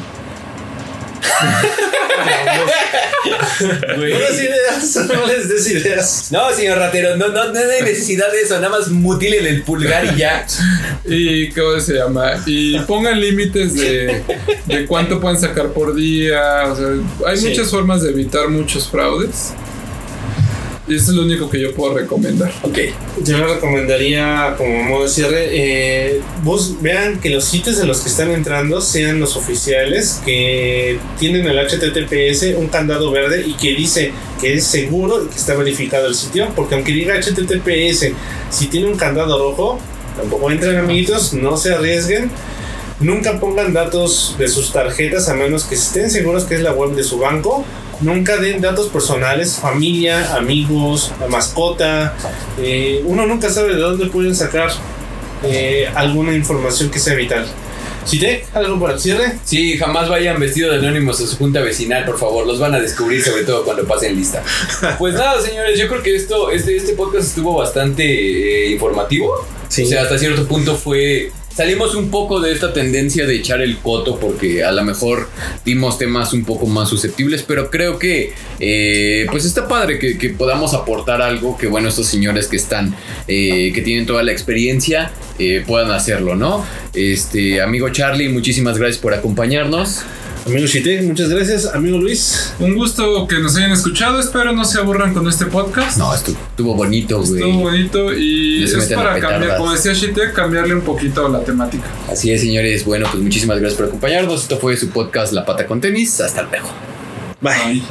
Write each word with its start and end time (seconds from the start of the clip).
Güey. 3.96 4.12
No 4.12 4.18
des 4.18 4.42
ideas, 4.42 4.96
no 5.08 5.26
les 5.26 5.48
des 5.48 5.70
ideas. 5.70 6.28
No, 6.30 6.50
señor 6.52 6.78
ratero, 6.78 7.16
no, 7.16 7.28
no, 7.28 7.52
no 7.52 7.58
hay 7.60 7.82
necesidad 7.82 8.30
de 8.32 8.40
eso. 8.42 8.54
Nada 8.56 8.70
más 8.70 8.88
mutilen 8.88 9.46
el 9.46 9.62
pulgar 9.62 10.04
y 10.14 10.16
ya. 10.16 10.46
Y 11.04 11.50
¿cómo 11.50 11.78
se 11.80 11.94
llama? 11.94 12.42
Y 12.46 12.78
pongan 12.80 13.20
límites 13.20 13.74
de, 13.74 14.22
de 14.66 14.86
cuánto 14.86 15.20
pueden 15.20 15.38
sacar 15.38 15.68
por 15.72 15.94
día. 15.94 16.64
O 16.68 16.76
sea, 16.76 16.86
hay 17.26 17.36
Sí. 17.36 17.48
muchas 17.48 17.68
formas 17.70 18.02
de 18.02 18.10
evitar 18.10 18.48
muchos 18.48 18.88
fraudes. 18.88 19.52
Eso 20.90 21.12
es 21.12 21.16
lo 21.16 21.22
único 21.22 21.48
que 21.48 21.60
yo 21.60 21.72
puedo 21.72 21.94
recomendar. 21.94 22.52
Ok. 22.62 22.78
Yo 23.22 23.38
le 23.38 23.54
recomendaría, 23.54 24.54
como 24.58 24.82
modo 24.82 25.04
de 25.04 25.08
cierre, 25.08 25.48
eh, 25.50 26.20
vos 26.42 26.82
vean 26.82 27.20
que 27.20 27.30
los 27.30 27.44
sitios 27.44 27.78
en 27.78 27.86
los 27.86 28.00
que 28.00 28.08
están 28.08 28.32
entrando 28.32 28.80
sean 28.80 29.20
los 29.20 29.36
oficiales, 29.36 30.20
que 30.24 30.98
tienen 31.18 31.46
el 31.46 31.58
HTTPS, 31.58 32.56
un 32.56 32.66
candado 32.66 33.12
verde 33.12 33.44
y 33.46 33.54
que 33.54 33.74
dice 33.74 34.12
que 34.40 34.54
es 34.54 34.64
seguro 34.64 35.24
y 35.24 35.28
que 35.28 35.36
está 35.36 35.54
verificado 35.54 36.08
el 36.08 36.16
sitio, 36.16 36.48
porque 36.56 36.74
aunque 36.74 36.92
diga 36.92 37.14
HTTPS, 37.14 38.08
si 38.50 38.66
tiene 38.66 38.88
un 38.88 38.96
candado 38.96 39.38
rojo, 39.38 39.78
tampoco 40.16 40.50
entren 40.50 40.76
amiguitos, 40.76 41.34
no 41.34 41.56
se 41.56 41.72
arriesguen. 41.72 42.30
Nunca 42.98 43.40
pongan 43.40 43.72
datos 43.72 44.34
de 44.38 44.48
sus 44.48 44.72
tarjetas 44.72 45.28
a 45.28 45.34
menos 45.34 45.64
que 45.64 45.74
estén 45.74 46.10
seguros 46.10 46.44
que 46.44 46.56
es 46.56 46.60
la 46.60 46.72
web 46.72 46.94
de 46.94 47.02
su 47.02 47.18
banco. 47.18 47.64
Nunca 48.00 48.36
den 48.38 48.60
datos 48.60 48.88
personales, 48.88 49.58
familia, 49.60 50.34
amigos, 50.34 51.12
la 51.20 51.26
mascota. 51.26 52.14
Eh, 52.58 53.02
uno 53.04 53.26
nunca 53.26 53.50
sabe 53.50 53.74
de 53.74 53.80
dónde 53.80 54.06
pueden 54.06 54.34
sacar 54.34 54.70
eh, 55.42 55.88
alguna 55.94 56.34
información 56.34 56.90
que 56.90 56.98
sea 56.98 57.14
vital. 57.14 57.46
Chile, 58.04 58.44
¿algo 58.54 58.80
para 58.80 58.94
el 58.94 59.00
cierre? 59.00 59.38
Sí, 59.44 59.76
jamás 59.76 60.08
vayan 60.08 60.40
vestidos 60.40 60.72
de 60.72 60.78
anónimos 60.78 61.20
a 61.20 61.26
su 61.26 61.36
junta 61.36 61.60
vecinal, 61.60 62.04
por 62.06 62.18
favor. 62.18 62.46
Los 62.46 62.58
van 62.58 62.74
a 62.74 62.80
descubrir, 62.80 63.22
sobre 63.22 63.44
todo 63.44 63.64
cuando 63.64 63.84
pasen 63.84 64.16
lista. 64.16 64.42
Pues 64.98 65.14
nada, 65.14 65.40
señores, 65.40 65.78
yo 65.78 65.88
creo 65.88 66.02
que 66.02 66.16
esto, 66.16 66.50
este, 66.50 66.76
este 66.76 66.94
podcast 66.94 67.28
estuvo 67.28 67.54
bastante 67.54 68.04
eh, 68.04 68.70
informativo. 68.70 69.46
Sí. 69.68 69.84
O 69.84 69.86
sea, 69.86 70.02
hasta 70.02 70.18
cierto 70.18 70.46
punto 70.46 70.74
fue. 70.74 71.30
Salimos 71.54 71.96
un 71.96 72.10
poco 72.10 72.40
de 72.40 72.52
esta 72.52 72.72
tendencia 72.72 73.26
de 73.26 73.34
echar 73.34 73.60
el 73.60 73.78
coto 73.78 74.20
porque 74.20 74.62
a 74.62 74.70
lo 74.70 74.84
mejor 74.84 75.28
dimos 75.64 75.98
temas 75.98 76.32
un 76.32 76.44
poco 76.44 76.66
más 76.66 76.88
susceptibles, 76.88 77.42
pero 77.42 77.70
creo 77.70 77.98
que 77.98 78.32
eh, 78.60 79.26
pues 79.30 79.44
está 79.44 79.66
padre 79.66 79.98
que, 79.98 80.30
podamos 80.30 80.74
aportar 80.74 81.20
algo 81.20 81.58
que 81.58 81.66
bueno 81.66 81.88
estos 81.88 82.06
señores 82.06 82.46
que 82.46 82.56
están 82.56 82.94
eh, 83.26 83.72
que 83.74 83.82
tienen 83.82 84.06
toda 84.06 84.22
la 84.22 84.30
experiencia 84.30 85.10
eh, 85.38 85.64
puedan 85.66 85.90
hacerlo, 85.90 86.36
¿no? 86.36 86.64
Este 86.94 87.60
amigo 87.60 87.88
Charlie, 87.90 88.28
muchísimas 88.28 88.78
gracias 88.78 88.98
por 88.98 89.12
acompañarnos. 89.12 90.04
Amigo 90.46 90.66
Chite, 90.66 91.02
muchas 91.02 91.28
gracias. 91.28 91.66
Amigo 91.74 91.98
Luis, 91.98 92.52
Un 92.58 92.74
gusto 92.74 93.26
que 93.28 93.38
nos 93.38 93.56
hayan 93.56 93.72
escuchado. 93.72 94.18
Espero 94.18 94.52
no 94.52 94.64
se 94.64 94.78
aburran 94.78 95.12
con 95.12 95.28
este 95.28 95.46
podcast. 95.46 95.98
No, 95.98 96.14
estuvo, 96.14 96.38
estuvo 96.50 96.74
bonito, 96.74 97.18
güey. 97.22 97.34
Estuvo 97.34 97.60
bonito 97.60 98.12
y 98.16 98.66
No 98.72 98.78
es 98.82 98.92
para 98.92 99.20
cambiar, 99.20 99.56
como 99.58 99.72
decía 99.72 99.92
Shitek, 99.92 100.32
cambiarle 100.32 100.74
un 100.74 100.82
poquito 100.82 101.28
la 101.28 101.40
temática. 101.44 101.84
Así 102.10 102.32
es, 102.32 102.40
señores. 102.40 102.84
Bueno, 102.84 103.06
pues 103.10 103.22
muchísimas 103.22 103.58
gracias 103.58 103.78
por 103.78 103.88
acompañarnos. 103.88 104.42
Esto 104.42 104.58
fue 104.58 104.76
su 104.76 104.88
podcast 104.90 105.32
La 105.32 105.44
Pata 105.44 105.66
con 105.66 105.80
Tenis. 105.80 106.20
Hasta 106.20 106.42
luego. 106.42 106.68
bye. 107.40 107.52
Ay. 107.52 107.82